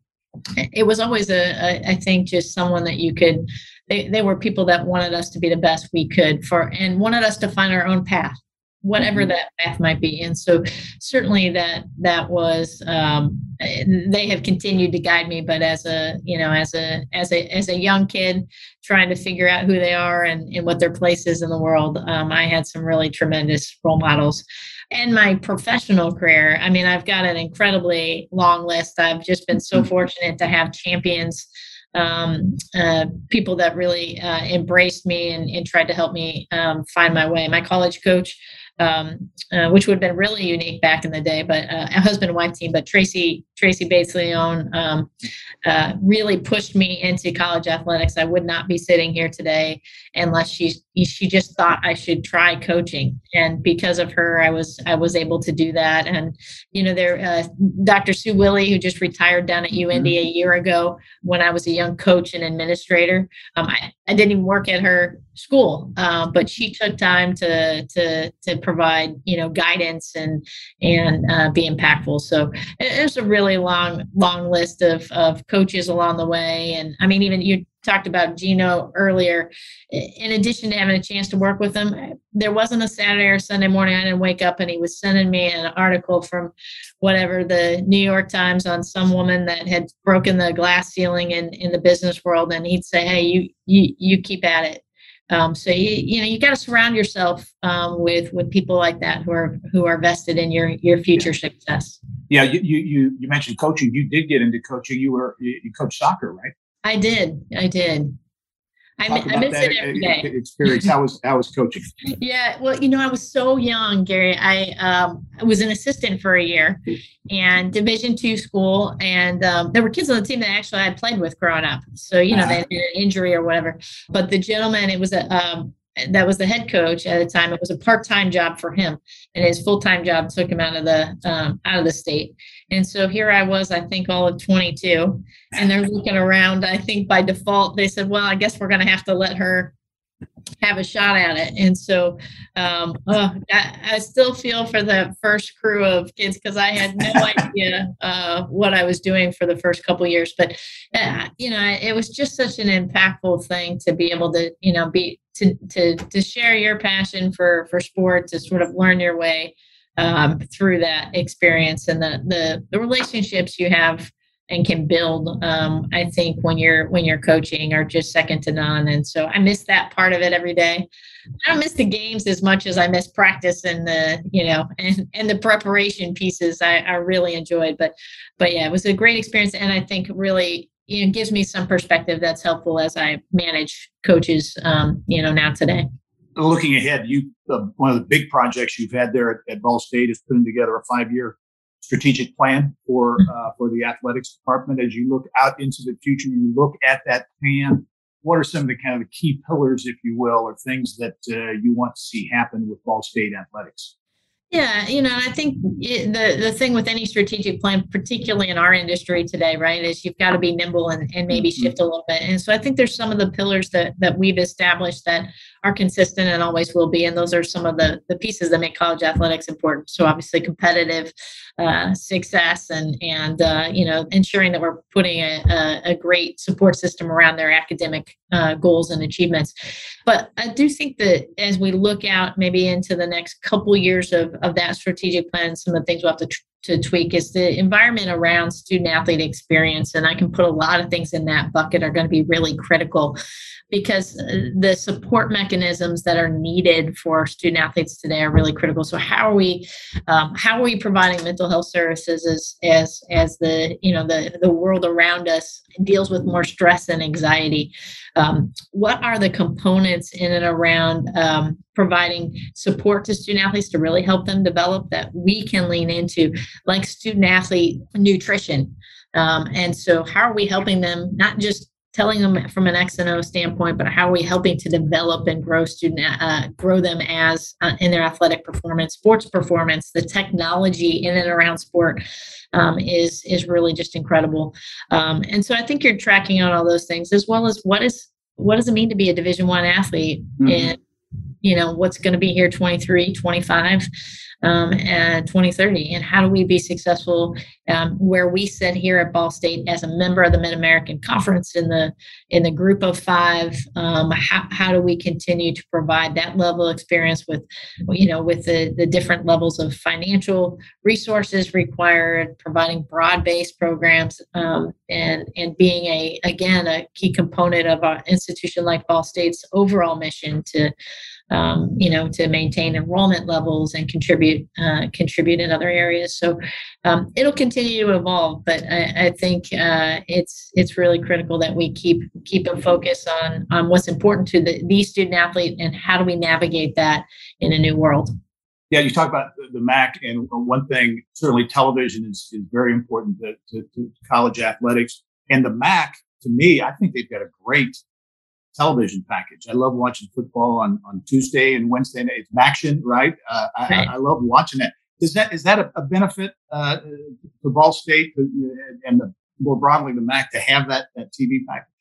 it 0.74 0.86
was 0.86 1.00
always 1.00 1.30
a, 1.30 1.52
a 1.52 1.90
I 1.90 1.96
think 1.96 2.28
just 2.28 2.54
someone 2.54 2.84
that 2.84 2.98
you 2.98 3.14
could 3.14 3.48
they, 3.90 4.08
they 4.08 4.22
were 4.22 4.38
people 4.38 4.66
that 4.66 4.86
wanted 4.86 5.14
us 5.14 5.30
to 5.32 5.40
be 5.40 5.50
the 5.50 5.58
best 5.58 5.90
we 5.94 6.08
could 6.08 6.46
for 6.46 6.72
and 6.74 7.00
wanted 7.00 7.24
us 7.24 7.38
to 7.38 7.50
find 7.50 7.74
our 7.74 7.86
own 7.86 8.06
path 8.06 8.36
whatever 8.82 9.22
mm-hmm. 9.22 9.30
that 9.30 9.50
path 9.60 9.80
might 9.80 10.00
be 10.00 10.22
and 10.22 10.38
so 10.38 10.64
certainly 11.00 11.50
that 11.50 11.84
that 11.98 12.30
was 12.30 12.82
um, 12.88 13.38
they 13.60 14.28
have 14.28 14.44
continued 14.44 14.92
to 14.92 15.00
guide 15.00 15.28
me 15.28 15.42
but 15.42 15.62
as 15.62 15.86
a 15.86 16.18
you 16.24 16.38
know 16.38 16.52
as 16.52 16.74
a 16.74 17.04
as 17.14 17.32
a 17.32 17.48
as 17.48 17.68
a 17.68 17.78
young 17.78 18.08
kid 18.08 18.48
trying 18.84 19.10
to 19.10 19.16
figure 19.16 19.50
out 19.50 19.66
who 19.66 19.74
they 19.74 19.94
are 19.94 20.24
and, 20.24 20.54
and 20.54 20.66
what 20.66 20.80
their 20.80 20.92
place 20.92 21.28
is 21.28 21.42
in 21.42 21.50
the 21.50 21.60
world 21.60 21.98
um, 22.08 22.32
i 22.32 22.46
had 22.46 22.66
some 22.66 22.84
really 22.84 23.10
tremendous 23.10 23.78
role 23.84 24.00
models 24.00 24.46
and 24.92 25.14
my 25.14 25.36
professional 25.36 26.14
career 26.14 26.58
i 26.62 26.70
mean 26.70 26.86
i've 26.86 27.06
got 27.06 27.26
an 27.26 27.36
incredibly 27.36 28.30
long 28.32 28.66
list 28.66 28.98
i've 28.98 29.24
just 29.24 29.46
been 29.46 29.60
so 29.60 29.80
mm-hmm. 29.80 29.90
fortunate 29.90 30.38
to 30.38 30.48
have 30.48 30.72
champions 30.72 31.48
um, 31.96 32.56
uh, 32.78 33.06
people 33.30 33.56
that 33.56 33.76
really 33.76 34.20
uh, 34.20 34.44
embraced 34.46 35.06
me 35.06 35.34
and, 35.34 35.50
and, 35.50 35.66
tried 35.66 35.88
to 35.88 35.94
help 35.94 36.14
me 36.14 36.48
um, 36.52 36.86
find 36.86 37.14
my 37.16 37.28
way. 37.28 37.48
My 37.48 37.62
college 37.62 38.04
coach 38.04 38.38
um, 38.80 39.30
uh, 39.52 39.70
which 39.70 39.88
would 39.88 39.96
have 39.96 40.00
been 40.00 40.16
really 40.16 40.44
unique 40.44 40.82
back 40.82 41.04
in 41.04 41.12
the 41.12 41.22
day. 41.22 41.44
But 41.44 41.70
uh, 41.70 41.88
a 41.90 42.00
husband 42.00 42.30
and 42.30 42.36
wife 42.36 42.54
team. 42.54 42.72
But 42.72 42.86
Tracy 42.86 43.46
Tracy 43.58 43.88
Bates 43.88 44.16
Leone 44.16 44.70
um, 44.74 45.10
uh, 45.66 45.94
really 46.02 46.38
pushed 46.38 46.76
me 46.76 47.02
into 47.02 47.32
college 47.32 47.68
athletics. 47.68 48.18
I 48.18 48.24
would 48.24 48.46
not 48.46 48.68
be 48.68 48.78
sitting 48.78 49.14
here 49.14 49.30
today 49.30 49.82
unless 50.16 50.50
she 50.50 50.76
she 51.06 51.28
just 51.28 51.56
thought 51.56 51.80
I 51.84 51.94
should 51.94 52.24
try 52.24 52.56
coaching, 52.56 53.20
and 53.34 53.62
because 53.62 54.00
of 54.00 54.12
her, 54.14 54.42
I 54.42 54.50
was 54.50 54.80
I 54.86 54.96
was 54.96 55.16
able 55.16 55.40
to 55.40 55.52
do 55.52 55.72
that. 55.74 56.08
And 56.08 56.38
you 56.72 56.84
know, 56.84 56.94
there 56.94 57.20
uh, 57.20 57.48
Dr. 57.84 58.14
Sue 58.14 58.34
Willey, 58.34 58.70
who 58.70 58.78
just 58.78 59.02
retired 59.02 59.46
down 59.46 59.66
at 59.66 59.72
UND 59.72 59.80
mm-hmm. 59.80 60.06
a 60.06 60.24
year 60.24 60.54
ago, 60.54 61.00
when 61.22 61.42
I 61.42 61.52
was 61.52 61.68
a 61.68 61.72
young 61.72 61.98
coach 61.98 62.34
and 62.34 62.44
administrator. 62.44 63.28
Um, 63.56 63.68
I, 63.68 63.94
I 64.08 64.14
didn't 64.14 64.32
even 64.32 64.44
work 64.44 64.68
at 64.68 64.82
her 64.82 65.22
school, 65.36 65.94
uh, 65.98 66.30
but 66.32 66.50
she 66.50 66.74
took 66.74 66.98
time 66.98 67.34
to 67.36 67.86
to 67.88 68.32
to 68.32 68.58
provide 68.58 69.16
you 69.26 69.38
know 69.38 69.50
guidance 69.50 70.16
and 70.16 70.46
and 70.82 71.30
uh, 71.32 71.50
be 71.52 71.70
impactful. 71.70 72.22
So 72.22 72.52
there's 72.80 73.18
a 73.18 73.24
really 73.24 73.58
long 73.58 74.04
long 74.16 74.50
list 74.50 74.82
of 74.82 75.10
of 75.12 75.46
coaches 75.48 75.88
along 75.88 76.18
the 76.18 76.28
way, 76.28 76.74
and 76.74 76.96
I 77.00 77.08
mean 77.08 77.22
even 77.22 77.42
you 77.42 77.66
talked 77.84 78.08
about 78.08 78.36
Geno 78.38 78.92
earlier. 78.96 79.52
In 79.92 80.34
addition 80.34 80.70
to 80.72 80.78
having 80.78 80.96
a 80.96 81.04
chance 81.04 81.28
to 81.30 81.38
work 81.38 81.60
with 81.60 81.76
him, 81.76 82.20
there 82.34 82.52
wasn't 82.52 82.84
a 82.84 82.88
Saturday 82.88 83.28
or 83.28 83.40
Sunday 83.40 83.68
morning 83.68 83.96
I 83.96 84.04
didn't 84.04 84.20
wake 84.20 84.42
up 84.42 84.60
and 84.60 84.70
he 84.70 84.78
was 84.78 85.00
sending 85.00 85.30
me 85.30 85.52
an 85.52 85.68
article 85.76 86.22
from 86.22 86.52
whatever 87.00 87.44
the 87.44 87.84
New 87.88 87.98
York 87.98 88.30
Times 88.30 88.66
on 88.66 88.84
some 88.84 89.14
woman 89.14 89.46
that 89.46 89.68
had 89.68 89.88
broken 90.04 90.38
the 90.38 90.54
glass 90.54 90.90
ceiling 90.90 91.32
in, 91.32 91.54
in 91.54 91.72
the 91.72 91.80
business 91.80 92.24
world, 92.24 92.52
and 92.52 92.66
he'd 92.66 92.86
say, 92.86 93.06
"Hey, 93.06 93.22
you 93.22 93.50
you 93.66 93.96
you 93.98 94.22
keep 94.22 94.46
at 94.46 94.66
it." 94.66 94.84
Um, 95.32 95.54
so 95.54 95.70
you 95.70 95.92
you 95.92 96.22
know 96.22 96.28
you 96.28 96.40
got 96.40 96.50
to 96.50 96.56
surround 96.56 96.96
yourself 96.96 97.52
um, 97.64 98.00
with 98.00 98.34
with 98.34 98.50
people 98.50 98.76
like 98.76 99.00
that 99.00 99.24
who 99.24 99.32
are 99.32 99.60
who 99.72 99.86
are 99.86 99.98
vested 100.00 100.38
in 100.38 100.52
your 100.52 100.70
your 100.82 100.98
future 101.00 101.34
success. 101.34 102.00
Yeah, 102.30 102.44
you 102.44 102.60
you 102.62 103.16
you 103.20 103.28
mentioned 103.28 103.58
coaching. 103.60 103.94
You 103.94 104.10
did 104.10 104.28
get 104.28 104.42
into 104.42 104.60
coaching. 104.60 105.00
You 105.00 105.12
were 105.14 105.36
you 105.40 105.72
coach 105.78 105.98
soccer, 105.98 106.34
right? 106.34 106.54
I 106.84 106.98
did. 106.98 107.46
I 107.56 107.68
did. 107.68 108.18
I, 109.00 109.08
I 109.08 109.40
miss 109.40 109.58
it 109.58 109.78
every 109.78 110.00
day. 110.00 110.22
Experience. 110.24 110.86
How 110.86 111.02
was 111.02 111.20
how 111.24 111.38
was 111.38 111.50
coaching? 111.52 111.84
yeah, 112.04 112.58
well, 112.62 112.78
you 112.78 112.90
know, 112.90 113.00
I 113.00 113.08
was 113.08 113.32
so 113.32 113.56
young, 113.56 114.04
Gary. 114.04 114.36
I 114.38 114.72
um, 114.80 115.26
I 115.40 115.46
was 115.46 115.62
an 115.62 115.70
assistant 115.70 116.20
for 116.20 116.36
a 116.36 116.44
year, 116.44 116.82
and 117.30 117.72
Division 117.72 118.18
two 118.18 118.36
school, 118.36 118.98
and 119.00 119.44
um, 119.46 119.72
there 119.72 119.82
were 119.82 119.90
kids 119.90 120.10
on 120.10 120.20
the 120.20 120.26
team 120.26 120.42
that 120.42 120.50
actually 120.50 120.82
I 120.82 120.92
played 120.92 121.20
with 121.20 121.40
growing 121.40 121.64
up. 121.64 121.82
So 121.94 122.20
you 122.20 122.36
know, 122.36 122.44
uh-huh. 122.44 122.50
they 122.50 122.56
had 122.56 122.68
an 122.72 123.02
injury 123.02 123.34
or 123.34 123.44
whatever. 123.44 123.80
But 124.10 124.30
the 124.30 124.40
gentleman, 124.40 124.90
it 124.90 125.00
was 125.00 125.14
a 125.14 125.34
um, 125.34 125.74
that 126.10 126.28
was 126.28 126.38
the 126.38 126.46
head 126.46 126.70
coach 126.70 127.06
at 127.06 127.20
the 127.20 127.26
time. 127.26 127.54
It 127.54 127.60
was 127.60 127.70
a 127.72 127.78
part-time 127.78 128.32
job 128.32 128.60
for 128.60 128.72
him, 128.72 128.98
and 129.34 129.46
his 129.46 129.62
full-time 129.62 130.04
job 130.04 130.30
took 130.30 130.50
him 130.50 130.60
out 130.60 130.76
of 130.76 130.86
the 130.86 131.18
um, 131.24 131.62
out 131.66 131.80
of 131.80 131.86
the 131.86 131.92
state. 131.92 132.36
And 132.72 132.86
so 132.86 133.08
here 133.08 133.32
I 133.32 133.44
was, 133.44 133.72
I 133.72 133.82
think 133.82 134.10
all 134.10 134.28
of 134.28 134.42
22, 134.42 135.24
and 135.54 135.70
they're 135.70 135.88
looking 135.88 136.18
around. 136.18 136.66
I 136.66 136.78
think 136.78 137.08
by 137.08 137.22
default 137.22 137.76
they 137.76 137.88
said, 137.88 138.10
"Well, 138.10 138.26
I 138.26 138.36
guess 138.36 138.60
we're 138.60 138.68
going 138.68 138.82
to 138.82 138.88
have 138.88 139.04
to 139.06 139.14
let 139.14 139.38
her 139.38 139.74
have 140.62 140.78
a 140.78 140.84
shot 140.84 141.16
at 141.16 141.38
it. 141.38 141.54
And 141.58 141.78
so 141.78 142.18
um, 142.56 142.98
oh, 143.08 143.34
I, 143.52 143.80
I, 143.92 144.00
still 144.00 144.34
feel 144.34 144.66
for 144.66 144.84
the 144.84 145.16
first 145.22 145.58
crew 145.60 145.86
of 145.86 146.14
kids 146.16 146.38
because 146.38 146.58
I 146.58 146.70
had 146.70 146.98
no 146.98 147.12
idea 147.38 147.94
uh, 148.02 148.44
what 148.46 148.74
I 148.74 148.84
was 148.84 149.00
doing 149.00 149.32
for 149.32 149.46
the 149.46 149.58
first 149.58 149.86
couple 149.86 150.06
years. 150.08 150.34
But 150.38 150.60
uh, 150.94 151.30
you 151.38 151.50
know, 151.50 151.78
it 151.82 151.96
was 151.96 152.10
just 152.10 152.36
such 152.36 152.60
an 152.60 152.68
impactful 152.68 153.46
thing 153.46 153.80
to 153.86 153.94
be 153.94 154.12
able 154.12 154.34
to, 154.34 154.52
you 154.60 154.74
know, 154.74 154.90
be 154.90 155.20
to 155.36 155.56
to 155.70 155.96
to 155.96 156.22
share 156.22 156.56
your 156.56 156.78
passion 156.80 157.32
for 157.32 157.68
for 157.70 157.80
sport, 157.80 158.28
to 158.30 158.40
sort 158.40 158.62
of 158.62 158.74
learn 158.76 159.00
your 159.00 159.18
way 159.18 159.56
um, 159.98 160.40
through 160.52 160.80
that 160.80 161.10
experience 161.14 161.88
and 161.88 162.02
the 162.02 162.22
the 162.28 162.66
the 162.72 162.80
relationships 162.80 163.60
you 163.60 163.70
have 163.70 164.12
and 164.52 164.66
can 164.66 164.88
build 164.88 165.44
um, 165.44 165.88
i 165.94 166.06
think 166.06 166.38
when 166.42 166.58
you're 166.58 166.90
when 166.90 167.06
you're 167.06 167.20
coaching 167.20 167.74
are 167.74 167.84
just 167.84 168.12
second 168.12 168.42
to 168.42 168.52
none. 168.52 168.88
And 168.88 169.06
so 169.06 169.26
i 169.28 169.40
miss 169.40 169.64
that 169.66 169.94
part 169.96 170.14
of 170.14 170.22
it 170.22 170.34
every 170.34 170.54
day. 170.54 170.88
I 171.46 171.52
don't 171.52 171.60
miss 171.60 171.74
the 171.74 171.86
games 171.86 172.28
as 172.28 172.42
much 172.42 172.66
as 172.66 172.78
i 172.78 172.88
miss 172.88 173.08
practice 173.08 173.64
and 173.64 173.88
the 173.88 174.24
you 174.32 174.46
know 174.46 174.68
and 174.80 175.08
and 175.14 175.30
the 175.30 175.38
preparation 175.38 176.14
pieces 176.14 176.62
i, 176.62 176.78
I 176.80 176.96
really 176.96 177.36
enjoyed. 177.36 177.78
But 177.78 177.94
but 178.38 178.54
yeah 178.54 178.66
it 178.66 178.72
was 178.72 178.86
a 178.86 178.94
great 178.94 179.18
experience. 179.18 179.54
And 179.54 179.72
i 179.72 179.82
think 179.82 180.08
really 180.14 180.70
you 180.90 181.06
know 181.06 181.12
gives 181.12 181.32
me 181.32 181.44
some 181.44 181.68
perspective 181.68 182.20
that's 182.20 182.42
helpful 182.42 182.80
as 182.80 182.98
i 182.98 183.22
manage 183.32 183.90
coaches 184.04 184.58
um, 184.64 185.04
you 185.08 185.22
know 185.22 185.32
now 185.32 185.54
today 185.54 185.88
looking 186.48 186.76
ahead 186.76 187.08
you 187.08 187.32
uh, 187.50 187.60
one 187.78 187.90
of 187.92 187.96
the 187.96 188.06
big 188.06 188.30
projects 188.30 188.80
you've 188.80 188.92
had 188.92 189.14
there 189.14 189.32
at, 189.32 189.38
at 189.54 189.62
ball 189.62 189.80
state 189.80 190.10
is 190.10 190.22
putting 190.28 190.46
together 190.46 190.76
a 190.76 190.84
five 190.86 191.12
year 191.12 191.38
strategic 191.82 192.36
plan 192.36 192.76
for 192.86 193.18
mm-hmm. 193.18 193.30
uh, 193.30 193.52
for 193.58 193.70
the 193.70 193.84
athletics 193.84 194.36
department 194.36 194.82
as 194.82 194.96
you 194.96 195.10
look 195.10 195.28
out 195.38 195.60
into 195.60 195.82
the 195.86 195.96
future 196.04 196.30
you 196.30 196.54
look 196.56 196.76
at 196.86 197.02
that 197.06 197.28
plan 197.42 197.86
what 198.22 198.38
are 198.38 198.44
some 198.44 198.64
of 198.64 198.68
the 198.68 198.78
kind 198.78 199.02
of 199.02 199.10
key 199.12 199.42
pillars 199.48 199.86
if 199.86 199.96
you 200.04 200.18
will 200.18 200.40
or 200.40 200.56
things 200.58 200.98
that 200.98 201.16
uh, 201.32 201.52
you 201.52 201.74
want 201.74 201.96
to 201.96 202.02
see 202.02 202.30
happen 202.32 202.68
with 202.70 202.84
ball 202.84 203.02
state 203.02 203.34
athletics 203.34 203.96
yeah, 204.52 204.88
you 204.88 205.04
know, 205.04 205.14
I 205.14 205.32
think 205.32 205.58
it, 205.80 206.12
the 206.12 206.42
the 206.44 206.52
thing 206.52 206.74
with 206.74 206.88
any 206.88 207.06
strategic 207.06 207.62
plan, 207.62 207.88
particularly 207.92 208.50
in 208.50 208.58
our 208.58 208.74
industry 208.74 209.24
today, 209.24 209.56
right, 209.58 209.84
is 209.84 210.04
you've 210.04 210.18
got 210.18 210.32
to 210.32 210.40
be 210.40 210.56
nimble 210.56 210.90
and, 210.90 211.08
and 211.14 211.28
maybe 211.28 211.52
mm-hmm. 211.52 211.64
shift 211.64 211.80
a 211.80 211.84
little 211.84 212.04
bit. 212.08 212.24
And 212.24 212.42
so 212.42 212.52
I 212.52 212.58
think 212.58 212.76
there's 212.76 212.96
some 212.96 213.12
of 213.12 213.20
the 213.20 213.30
pillars 213.30 213.70
that 213.70 213.94
that 214.00 214.18
we've 214.18 214.40
established 214.40 215.06
that 215.06 215.28
are 215.64 215.74
consistent 215.74 216.28
and 216.28 216.42
always 216.42 216.74
will 216.74 216.90
be. 216.90 217.06
And 217.06 217.18
those 217.18 217.34
are 217.34 217.44
some 217.44 217.66
of 217.66 217.78
the 217.78 218.02
the 218.08 218.18
pieces 218.18 218.50
that 218.50 218.60
make 218.60 218.76
college 218.76 219.04
athletics 219.04 219.48
important. 219.48 219.90
So 219.90 220.06
obviously 220.06 220.42
competitive 220.42 221.12
uh, 221.58 221.94
success 221.94 222.70
and 222.70 222.98
and 223.02 223.42
uh, 223.42 223.70
you 223.72 223.86
know 223.86 224.08
ensuring 224.12 224.52
that 224.54 224.62
we're 224.62 224.82
putting 224.94 225.20
a, 225.22 225.82
a, 225.86 225.96
great 225.96 226.40
support 226.40 226.76
system 226.78 227.12
around 227.12 227.36
their 227.36 227.52
academic 227.52 228.18
uh, 228.32 228.56
goals 228.56 228.92
and 228.92 229.04
achievements. 229.04 229.54
But 230.06 230.32
I 230.38 230.48
do 230.54 230.70
think 230.70 230.98
that 230.98 231.28
as 231.38 231.60
we 231.60 231.72
look 231.72 232.06
out 232.06 232.38
maybe 232.38 232.68
into 232.68 232.96
the 232.96 233.08
next 233.08 233.42
couple 233.42 233.76
years 233.76 234.14
of, 234.14 234.34
of 234.42 234.56
that 234.56 234.78
strategic 234.78 235.32
plan, 235.32 235.56
some 235.56 235.76
of 235.76 235.82
the 235.82 235.86
things 235.86 236.04
we'll 236.04 236.14
have 236.14 236.20
to 236.20 236.28
tr- 236.28 236.42
to 236.64 236.82
tweak 236.82 237.14
is 237.14 237.32
the 237.32 237.58
environment 237.58 238.10
around 238.10 238.52
student 238.52 238.90
athlete 238.90 239.22
experience. 239.22 239.96
And 239.96 240.06
I 240.06 240.16
can 240.16 240.32
put 240.32 240.46
a 240.46 240.50
lot 240.50 240.82
of 240.82 240.90
things 240.90 241.14
in 241.14 241.26
that 241.26 241.54
bucket 241.54 241.84
are 241.84 241.90
going 241.90 242.06
to 242.06 242.10
be 242.10 242.24
really 242.24 242.56
critical 242.58 243.18
because 243.70 244.20
uh, 244.20 244.50
the 244.58 244.76
support 244.76 245.32
mechanisms 245.32 246.04
that 246.04 246.18
are 246.18 246.30
needed 246.30 246.98
for 246.98 247.26
student 247.28 247.64
athletes 247.64 248.02
today 248.02 248.22
are 248.22 248.32
really 248.32 248.54
critical. 248.54 248.84
So 248.84 248.98
how 248.98 249.30
are 249.30 249.36
we 249.36 249.68
um, 250.08 250.34
how 250.36 250.60
are 250.60 250.64
we 250.64 250.78
providing 250.80 251.24
mental 251.24 251.50
health 251.50 251.68
services 251.68 252.26
as 252.26 252.56
as 252.64 253.04
as 253.12 253.38
the 253.38 253.78
you 253.82 253.94
know 253.94 254.06
the 254.06 254.38
the 254.42 254.50
world 254.50 254.86
around 254.86 255.28
us 255.28 255.62
deals 255.84 256.10
with 256.10 256.26
more 256.26 256.44
stress 256.44 256.90
and 256.90 257.02
anxiety? 257.02 257.72
Um, 258.16 258.54
what 258.72 259.04
are 259.04 259.20
the 259.20 259.30
components 259.30 260.14
in 260.14 260.32
and 260.32 260.46
around 260.46 261.10
um, 261.18 261.58
providing 261.76 262.38
support 262.56 263.06
to 263.06 263.16
student 263.16 263.46
athletes 263.46 263.70
to 263.70 263.80
really 263.80 264.02
help 264.02 264.26
them 264.26 264.44
develop 264.44 264.90
that 264.90 265.14
we 265.14 265.46
can 265.46 265.70
lean 265.70 265.90
into, 265.90 266.34
like 266.66 266.86
student 266.86 267.26
athlete 267.26 267.80
nutrition? 267.96 268.76
Um, 269.14 269.48
and 269.54 269.76
so, 269.76 270.04
how 270.04 270.30
are 270.30 270.36
we 270.36 270.46
helping 270.46 270.82
them 270.82 271.12
not 271.16 271.40
just 271.40 271.70
telling 271.94 272.22
them 272.22 272.48
from 272.50 272.68
an 272.68 272.76
X 272.76 273.00
and 273.00 273.10
O 273.10 273.22
standpoint, 273.22 273.78
but 273.78 273.88
how 273.88 274.10
are 274.10 274.12
we 274.12 274.22
helping 274.22 274.58
to 274.58 274.70
develop 274.70 275.28
and 275.28 275.44
grow 275.44 275.66
student, 275.66 276.22
uh, 276.22 276.48
grow 276.56 276.80
them 276.80 277.02
as 277.02 277.56
uh, 277.62 277.76
in 277.80 277.90
their 277.90 278.04
athletic 278.04 278.44
performance, 278.44 278.94
sports 278.94 279.28
performance, 279.28 279.92
the 279.92 280.02
technology 280.02 281.04
in 281.06 281.18
and 281.18 281.28
around 281.28 281.58
sport 281.58 282.02
um, 282.54 282.78
is 282.80 283.24
is 283.26 283.48
really 283.48 283.74
just 283.74 283.96
incredible. 283.96 284.56
Um, 284.92 285.24
and 285.30 285.44
so 285.44 285.56
I 285.56 285.66
think 285.66 285.84
you're 285.84 285.98
tracking 285.98 286.42
on 286.42 286.52
all 286.52 286.66
those 286.66 286.86
things 286.86 287.12
as 287.12 287.28
well 287.28 287.48
as 287.48 287.60
what 287.64 287.82
is 287.82 288.08
what 288.36 288.56
does 288.56 288.68
it 288.68 288.74
mean 288.74 288.90
to 288.90 288.96
be 288.96 289.10
a 289.10 289.14
Division 289.14 289.48
One 289.48 289.66
athlete 289.66 290.24
mm-hmm. 290.40 290.48
and 290.48 290.78
you 291.42 291.56
know 291.56 291.74
what's 291.74 291.98
going 291.98 292.14
to 292.14 292.20
be 292.20 292.34
here 292.34 292.50
23 292.50 293.14
25 293.14 293.88
um, 294.42 294.74
and 294.74 295.28
2030 295.28 295.94
and 295.94 296.04
how 296.04 296.22
do 296.22 296.30
we 296.30 296.44
be 296.44 296.60
successful 296.60 297.36
um, 297.68 297.98
where 298.00 298.30
we 298.30 298.46
sit 298.46 298.74
here 298.74 298.98
at 298.98 299.12
ball 299.12 299.30
state 299.30 299.68
as 299.68 299.84
a 299.84 299.98
member 299.98 300.24
of 300.24 300.32
the 300.32 300.40
mid-american 300.40 301.00
conference 301.02 301.56
in 301.56 301.68
the 301.68 301.94
in 302.30 302.44
the 302.44 302.52
group 302.52 302.82
of 302.82 302.98
five 302.98 303.56
um, 303.76 304.12
how, 304.12 304.48
how 304.52 304.72
do 304.72 304.82
we 304.82 304.96
continue 304.98 305.54
to 305.54 305.64
provide 305.72 306.16
that 306.16 306.38
level 306.38 306.68
of 306.68 306.74
experience 306.74 307.26
with 307.28 307.44
you 307.90 308.08
know 308.08 308.22
with 308.22 308.46
the, 308.46 308.74
the 308.78 308.86
different 308.86 309.26
levels 309.26 309.60
of 309.60 309.76
financial 309.76 310.58
resources 310.84 311.54
required 311.54 312.38
providing 312.40 312.82
broad-based 312.84 313.60
programs 313.60 314.22
um, 314.36 314.72
and 314.90 315.28
and 315.36 315.58
being 315.58 315.86
a 315.86 316.20
again 316.24 316.66
a 316.68 316.88
key 316.96 317.12
component 317.12 317.68
of 317.68 317.84
our 317.84 318.02
institution 318.08 318.64
like 318.64 318.88
ball 318.88 319.04
state's 319.04 319.44
overall 319.52 319.96
mission 319.96 320.42
to 320.46 320.72
um, 321.32 321.76
you 321.78 321.90
know, 321.90 322.10
to 322.10 322.28
maintain 322.28 322.76
enrollment 322.76 323.28
levels 323.28 323.74
and 323.74 323.88
contribute 323.90 324.48
uh, 324.58 324.88
contribute 324.94 325.40
in 325.40 325.52
other 325.52 325.70
areas. 325.70 326.18
So 326.18 326.40
um, 326.84 327.12
it'll 327.16 327.34
continue 327.34 327.86
to 327.86 327.96
evolve, 327.96 328.44
but 328.46 328.64
I, 328.64 329.08
I 329.08 329.12
think 329.12 329.46
uh, 329.54 330.02
it's 330.08 330.52
it's 330.54 330.78
really 330.78 331.00
critical 331.00 331.38
that 331.40 331.56
we 331.56 331.72
keep 331.74 332.02
keep 332.26 332.48
a 332.48 332.62
focus 332.62 333.06
on 333.24 333.46
on 333.52 333.70
what's 333.70 333.88
important 333.88 334.28
to 334.30 334.42
the, 334.42 334.64
the 334.66 334.84
student 334.84 335.16
athlete 335.16 335.58
and 335.60 335.76
how 335.76 335.98
do 335.98 336.04
we 336.04 336.16
navigate 336.16 336.76
that 336.76 337.06
in 337.40 337.54
a 337.54 337.60
new 337.60 337.76
world. 337.76 338.10
Yeah, 338.70 338.82
you 338.82 338.92
talk 338.92 339.10
about 339.10 339.32
the, 339.52 339.60
MAC, 339.60 340.00
and 340.04 340.28
one 340.30 340.68
thing 340.68 341.02
certainly 341.14 341.48
television 341.48 342.06
is, 342.06 342.30
is 342.32 342.44
very 342.52 342.72
important 342.72 343.18
to, 343.20 343.34
to, 343.50 343.68
to 343.74 343.92
college 344.08 344.40
athletics. 344.40 345.02
And 345.32 345.44
the 345.44 345.50
MAC, 345.50 345.96
to 346.22 346.30
me, 346.30 346.62
I 346.62 346.74
think 346.74 346.94
they've 346.94 347.10
got 347.10 347.24
a 347.24 347.30
great 347.44 347.76
television 348.60 349.06
package. 349.10 349.48
I 349.50 349.54
love 349.54 349.74
watching 349.74 350.10
football 350.14 350.60
on, 350.60 350.80
on 350.86 351.02
Tuesday 351.08 351.56
and 351.56 351.70
Wednesday. 351.70 352.06
It's 352.10 352.30
action, 352.38 352.82
right? 352.84 353.16
Uh, 353.30 353.48
I, 353.56 353.88
I, 353.92 353.96
love 353.98 354.20
watching 354.22 354.60
that. 354.60 354.74
Is 355.00 355.14
that 355.14 355.34
is 355.34 355.44
that 355.44 355.60
a, 355.60 355.72
a 355.76 355.82
benefit 355.82 356.34
uh, 356.52 356.78
to 356.78 357.50
Ball 357.50 357.72
State 357.72 358.14
and 358.18 359.00
the, 359.00 359.14
more 359.40 359.56
broadly 359.56 359.94
the 359.94 360.02
MAC 360.02 360.32
to 360.32 360.40
have 360.40 360.68
that 360.68 360.88
that 360.96 361.14
TV 361.14 361.46
package? 361.48 361.79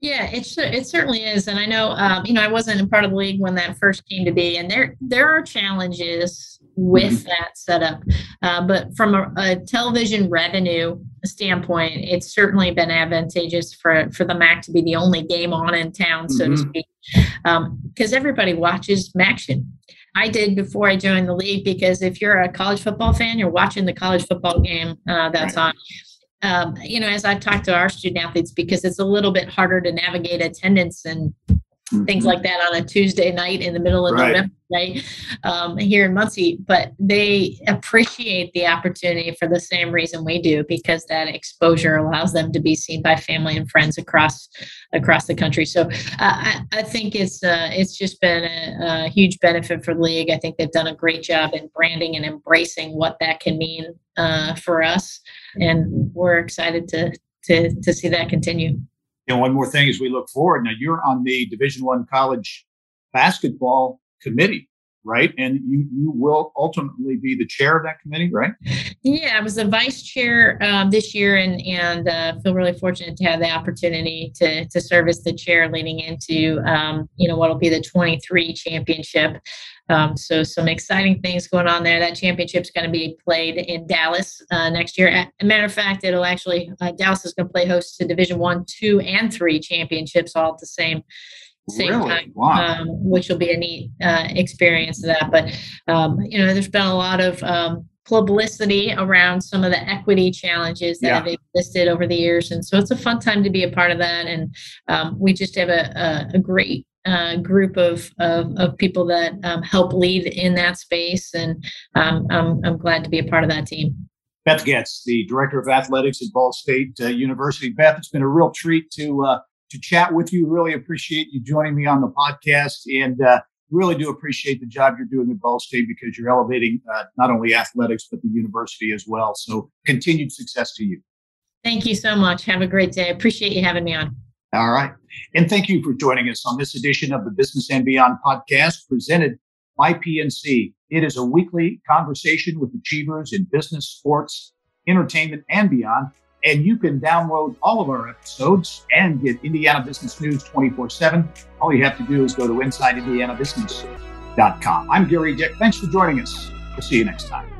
Yeah, 0.00 0.30
it 0.30 0.46
it 0.58 0.86
certainly 0.86 1.24
is, 1.24 1.48
and 1.48 1.58
I 1.58 1.66
know 1.66 1.90
um, 1.90 2.24
you 2.26 2.34
know 2.34 2.42
I 2.42 2.48
wasn't 2.48 2.80
a 2.80 2.86
part 2.86 3.04
of 3.04 3.10
the 3.10 3.16
league 3.16 3.40
when 3.40 3.54
that 3.54 3.78
first 3.78 4.06
came 4.08 4.24
to 4.24 4.32
be, 4.32 4.58
and 4.58 4.70
there 4.70 4.96
there 5.00 5.28
are 5.28 5.42
challenges 5.42 6.54
with 6.76 7.20
mm-hmm. 7.20 7.28
that 7.28 7.56
setup. 7.56 8.02
Uh, 8.42 8.66
but 8.66 8.96
from 8.96 9.14
a, 9.14 9.32
a, 9.36 9.56
television 9.56 10.28
revenue 10.28 10.98
standpoint, 11.24 11.92
it's 11.96 12.34
certainly 12.34 12.70
been 12.72 12.90
advantageous 12.90 13.72
for, 13.72 14.10
for 14.10 14.24
the 14.24 14.34
MAC 14.34 14.62
to 14.62 14.72
be 14.72 14.82
the 14.82 14.96
only 14.96 15.22
game 15.22 15.52
on 15.52 15.74
in 15.74 15.92
town, 15.92 16.28
so 16.28 16.44
mm-hmm. 16.44 16.54
to 16.54 16.56
speak, 16.56 16.86
because 17.94 18.12
um, 18.12 18.16
everybody 18.16 18.54
watches 18.54 19.12
MACtion. 19.12 19.66
I 20.16 20.28
did 20.28 20.54
before 20.54 20.88
I 20.88 20.96
joined 20.96 21.28
the 21.28 21.34
league 21.34 21.64
because 21.64 22.00
if 22.00 22.20
you're 22.20 22.40
a 22.40 22.52
college 22.52 22.82
football 22.82 23.12
fan, 23.12 23.38
you're 23.38 23.50
watching 23.50 23.84
the 23.84 23.92
college 23.92 24.26
football 24.26 24.60
game 24.60 24.96
uh, 25.08 25.30
that's 25.30 25.56
right. 25.56 25.66
on. 25.66 25.74
Um, 26.42 26.76
you 26.82 27.00
know, 27.00 27.08
as 27.08 27.24
I've 27.24 27.40
talked 27.40 27.64
to 27.66 27.74
our 27.74 27.88
student 27.88 28.24
athletes, 28.24 28.52
because 28.52 28.84
it's 28.84 28.98
a 28.98 29.04
little 29.04 29.32
bit 29.32 29.48
harder 29.48 29.80
to 29.80 29.92
navigate 29.92 30.42
attendance 30.42 31.04
and 31.04 31.32
mm-hmm. 31.94 32.04
things 32.04 32.24
like 32.24 32.42
that 32.42 32.60
on 32.60 32.76
a 32.76 32.84
Tuesday 32.84 33.32
night 33.32 33.60
in 33.60 33.74
the 33.74 33.80
middle 33.80 34.06
of 34.06 34.14
right. 34.14 34.28
November, 34.28 34.54
right? 34.72 35.04
Um, 35.44 35.76
here 35.78 36.04
in 36.06 36.14
Muncie, 36.14 36.58
but 36.66 36.92
they 36.98 37.60
appreciate 37.66 38.52
the 38.52 38.66
opportunity 38.66 39.36
for 39.38 39.48
the 39.48 39.60
same 39.60 39.90
reason 39.90 40.24
we 40.24 40.40
do, 40.40 40.64
because 40.68 41.04
that 41.06 41.28
exposure 41.28 41.96
allows 41.96 42.32
them 42.32 42.52
to 42.52 42.60
be 42.60 42.74
seen 42.74 43.02
by 43.02 43.16
family 43.16 43.56
and 43.56 43.70
friends 43.70 43.98
across 43.98 44.48
across 44.92 45.26
the 45.26 45.34
country. 45.34 45.64
So 45.64 45.82
uh, 45.82 45.88
I, 46.18 46.62
I, 46.72 46.82
think 46.82 47.14
it's 47.14 47.42
uh, 47.42 47.70
it's 47.72 47.96
just 47.96 48.20
been 48.20 48.44
a, 48.44 49.06
a, 49.06 49.08
huge 49.08 49.38
benefit 49.40 49.84
for 49.84 49.94
the 49.94 50.00
league. 50.00 50.30
I 50.30 50.38
think 50.38 50.56
they've 50.56 50.70
done 50.70 50.88
a 50.88 50.94
great 50.94 51.22
job 51.22 51.54
in 51.54 51.68
branding 51.74 52.16
and 52.16 52.24
embracing 52.24 52.96
what 52.96 53.16
that 53.20 53.40
can 53.40 53.58
mean 53.58 53.94
uh, 54.16 54.54
for 54.56 54.82
us, 54.82 55.20
and 55.56 56.12
we're 56.14 56.38
excited 56.38 56.88
to 56.88 57.12
to 57.44 57.74
to 57.80 57.92
see 57.92 58.08
that 58.08 58.28
continue 58.28 58.78
you 59.26 59.34
know, 59.34 59.40
one 59.40 59.52
more 59.52 59.66
thing 59.66 59.88
as 59.88 60.00
we 60.00 60.08
look 60.08 60.28
forward. 60.28 60.64
Now, 60.64 60.72
you're 60.78 61.02
on 61.02 61.24
the 61.24 61.46
Division 61.46 61.84
One 61.84 62.06
college 62.06 62.66
basketball 63.12 64.00
committee, 64.20 64.68
right? 65.04 65.32
And 65.38 65.60
you 65.66 65.86
you 65.92 66.10
will 66.10 66.52
ultimately 66.56 67.16
be 67.16 67.36
the 67.36 67.46
chair 67.46 67.76
of 67.76 67.84
that 67.84 68.00
committee, 68.00 68.30
right? 68.32 68.52
Yeah, 69.02 69.36
I 69.36 69.40
was 69.40 69.56
the 69.56 69.66
vice 69.66 70.02
chair 70.02 70.58
um, 70.62 70.90
this 70.90 71.14
year, 71.14 71.36
and 71.36 71.60
and 71.60 72.08
uh, 72.08 72.40
feel 72.42 72.54
really 72.54 72.72
fortunate 72.72 73.16
to 73.18 73.24
have 73.24 73.40
the 73.40 73.50
opportunity 73.50 74.32
to 74.36 74.66
to 74.66 74.80
serve 74.80 75.08
as 75.08 75.22
the 75.22 75.32
chair 75.32 75.70
leading 75.70 76.00
into 76.00 76.60
um, 76.66 77.08
you 77.16 77.28
know 77.28 77.36
what'll 77.36 77.58
be 77.58 77.68
the 77.68 77.80
23 77.80 78.52
championship. 78.54 79.40
Um, 79.90 80.16
so 80.16 80.42
some 80.42 80.66
exciting 80.66 81.20
things 81.20 81.46
going 81.46 81.66
on 81.66 81.84
there. 81.84 82.00
That 82.00 82.14
championship 82.14 82.62
is 82.62 82.70
going 82.70 82.86
to 82.86 82.90
be 82.90 83.18
played 83.22 83.56
in 83.56 83.86
Dallas 83.86 84.40
uh, 84.50 84.70
next 84.70 84.96
year. 84.96 85.08
As 85.08 85.26
a 85.40 85.44
matter 85.44 85.64
of 85.64 85.72
fact, 85.72 86.04
it'll 86.04 86.24
actually 86.24 86.72
uh, 86.80 86.92
Dallas 86.92 87.26
is 87.26 87.34
going 87.34 87.48
to 87.48 87.52
play 87.52 87.66
host 87.66 87.98
to 87.98 88.06
Division 88.06 88.38
One, 88.38 88.64
Two, 88.66 89.00
and 89.00 89.32
Three 89.32 89.60
championships 89.60 90.34
all 90.34 90.54
at 90.54 90.58
the 90.58 90.66
same 90.66 91.02
same 91.70 91.90
really? 91.90 92.08
time, 92.08 92.32
wow. 92.34 92.78
um, 92.80 92.88
which 92.88 93.28
will 93.28 93.38
be 93.38 93.50
a 93.50 93.56
neat 93.56 93.90
uh, 94.02 94.28
experience 94.30 95.02
of 95.02 95.08
that. 95.08 95.30
But 95.30 95.92
um, 95.92 96.20
you 96.20 96.38
know, 96.38 96.52
there's 96.52 96.68
been 96.68 96.86
a 96.86 96.94
lot 96.94 97.20
of 97.20 97.42
um, 97.42 97.88
publicity 98.04 98.92
around 98.96 99.40
some 99.40 99.64
of 99.64 99.70
the 99.70 99.82
equity 99.88 100.30
challenges 100.30 100.98
that 101.00 101.06
yeah. 101.06 101.14
have 101.14 101.26
existed 101.26 101.88
over 101.88 102.06
the 102.06 102.16
years, 102.16 102.50
and 102.50 102.64
so 102.64 102.78
it's 102.78 102.90
a 102.90 102.96
fun 102.96 103.20
time 103.20 103.42
to 103.44 103.50
be 103.50 103.62
a 103.62 103.70
part 103.70 103.90
of 103.90 103.98
that. 103.98 104.26
And 104.26 104.54
um, 104.88 105.18
we 105.18 105.32
just 105.32 105.54
have 105.56 105.68
a, 105.68 106.28
a, 106.32 106.36
a 106.36 106.38
great 106.38 106.86
uh, 107.06 107.36
group 107.36 107.76
of, 107.76 108.10
of, 108.18 108.54
of, 108.56 108.76
people 108.78 109.04
that 109.04 109.34
um, 109.44 109.62
help 109.62 109.92
lead 109.92 110.26
in 110.26 110.54
that 110.54 110.78
space. 110.78 111.34
And 111.34 111.62
um, 111.94 112.26
I'm, 112.30 112.64
I'm 112.64 112.78
glad 112.78 113.04
to 113.04 113.10
be 113.10 113.18
a 113.18 113.24
part 113.24 113.44
of 113.44 113.50
that 113.50 113.66
team. 113.66 114.08
Beth 114.44 114.64
Goetz, 114.64 115.02
the 115.04 115.26
director 115.26 115.58
of 115.58 115.68
athletics 115.68 116.20
at 116.22 116.32
Ball 116.32 116.52
State 116.52 116.98
uh, 117.00 117.08
University. 117.08 117.70
Beth, 117.70 117.98
it's 117.98 118.08
been 118.08 118.22
a 118.22 118.28
real 118.28 118.50
treat 118.50 118.90
to 118.92 119.24
uh, 119.24 119.38
to 119.74 119.80
chat 119.80 120.14
with 120.14 120.32
you. 120.32 120.46
Really 120.46 120.72
appreciate 120.72 121.28
you 121.32 121.40
joining 121.40 121.74
me 121.74 121.84
on 121.86 122.00
the 122.00 122.08
podcast, 122.08 122.82
and 122.86 123.20
uh, 123.20 123.40
really 123.70 123.96
do 123.96 124.08
appreciate 124.08 124.60
the 124.60 124.66
job 124.66 124.94
you're 124.96 125.06
doing 125.06 125.30
at 125.30 125.40
Ball 125.40 125.58
State 125.58 125.86
because 125.88 126.16
you're 126.16 126.30
elevating 126.30 126.80
uh, 126.94 127.04
not 127.18 127.30
only 127.30 127.54
athletics 127.54 128.06
but 128.10 128.22
the 128.22 128.28
university 128.28 128.92
as 128.92 129.04
well. 129.06 129.34
So, 129.34 129.70
continued 129.84 130.32
success 130.32 130.74
to 130.74 130.84
you. 130.84 131.00
Thank 131.64 131.84
you 131.86 131.94
so 131.94 132.14
much. 132.14 132.44
Have 132.44 132.62
a 132.62 132.66
great 132.66 132.92
day. 132.92 133.10
Appreciate 133.10 133.52
you 133.52 133.62
having 133.62 133.84
me 133.84 133.94
on. 133.94 134.14
All 134.52 134.70
right. 134.70 134.92
And 135.34 135.50
thank 135.50 135.68
you 135.68 135.82
for 135.82 135.92
joining 135.92 136.28
us 136.28 136.46
on 136.46 136.56
this 136.56 136.76
edition 136.76 137.12
of 137.12 137.24
the 137.24 137.30
Business 137.30 137.70
and 137.70 137.84
Beyond 137.84 138.18
podcast 138.24 138.88
presented 138.88 139.38
by 139.76 139.94
PNC. 139.94 140.72
It 140.90 141.02
is 141.02 141.16
a 141.16 141.24
weekly 141.24 141.80
conversation 141.90 142.60
with 142.60 142.72
achievers 142.74 143.32
in 143.32 143.48
business, 143.50 143.88
sports, 143.88 144.52
entertainment, 144.86 145.42
and 145.48 145.68
beyond. 145.68 146.08
And 146.44 146.64
you 146.64 146.76
can 146.76 147.00
download 147.00 147.56
all 147.62 147.80
of 147.80 147.88
our 147.88 148.08
episodes 148.08 148.84
and 148.92 149.20
get 149.22 149.42
Indiana 149.42 149.84
Business 149.84 150.20
News 150.20 150.42
24 150.42 150.90
7. 150.90 151.26
All 151.60 151.72
you 151.72 151.82
have 151.84 151.96
to 151.98 152.04
do 152.04 152.24
is 152.24 152.34
go 152.34 152.46
to 152.46 152.52
InsideIndianaBusiness.com. 152.52 154.90
I'm 154.90 155.08
Gary 155.08 155.34
Dick. 155.34 155.52
Thanks 155.58 155.78
for 155.78 155.86
joining 155.86 156.20
us. 156.20 156.50
We'll 156.72 156.82
see 156.82 156.98
you 156.98 157.04
next 157.04 157.28
time. 157.28 157.53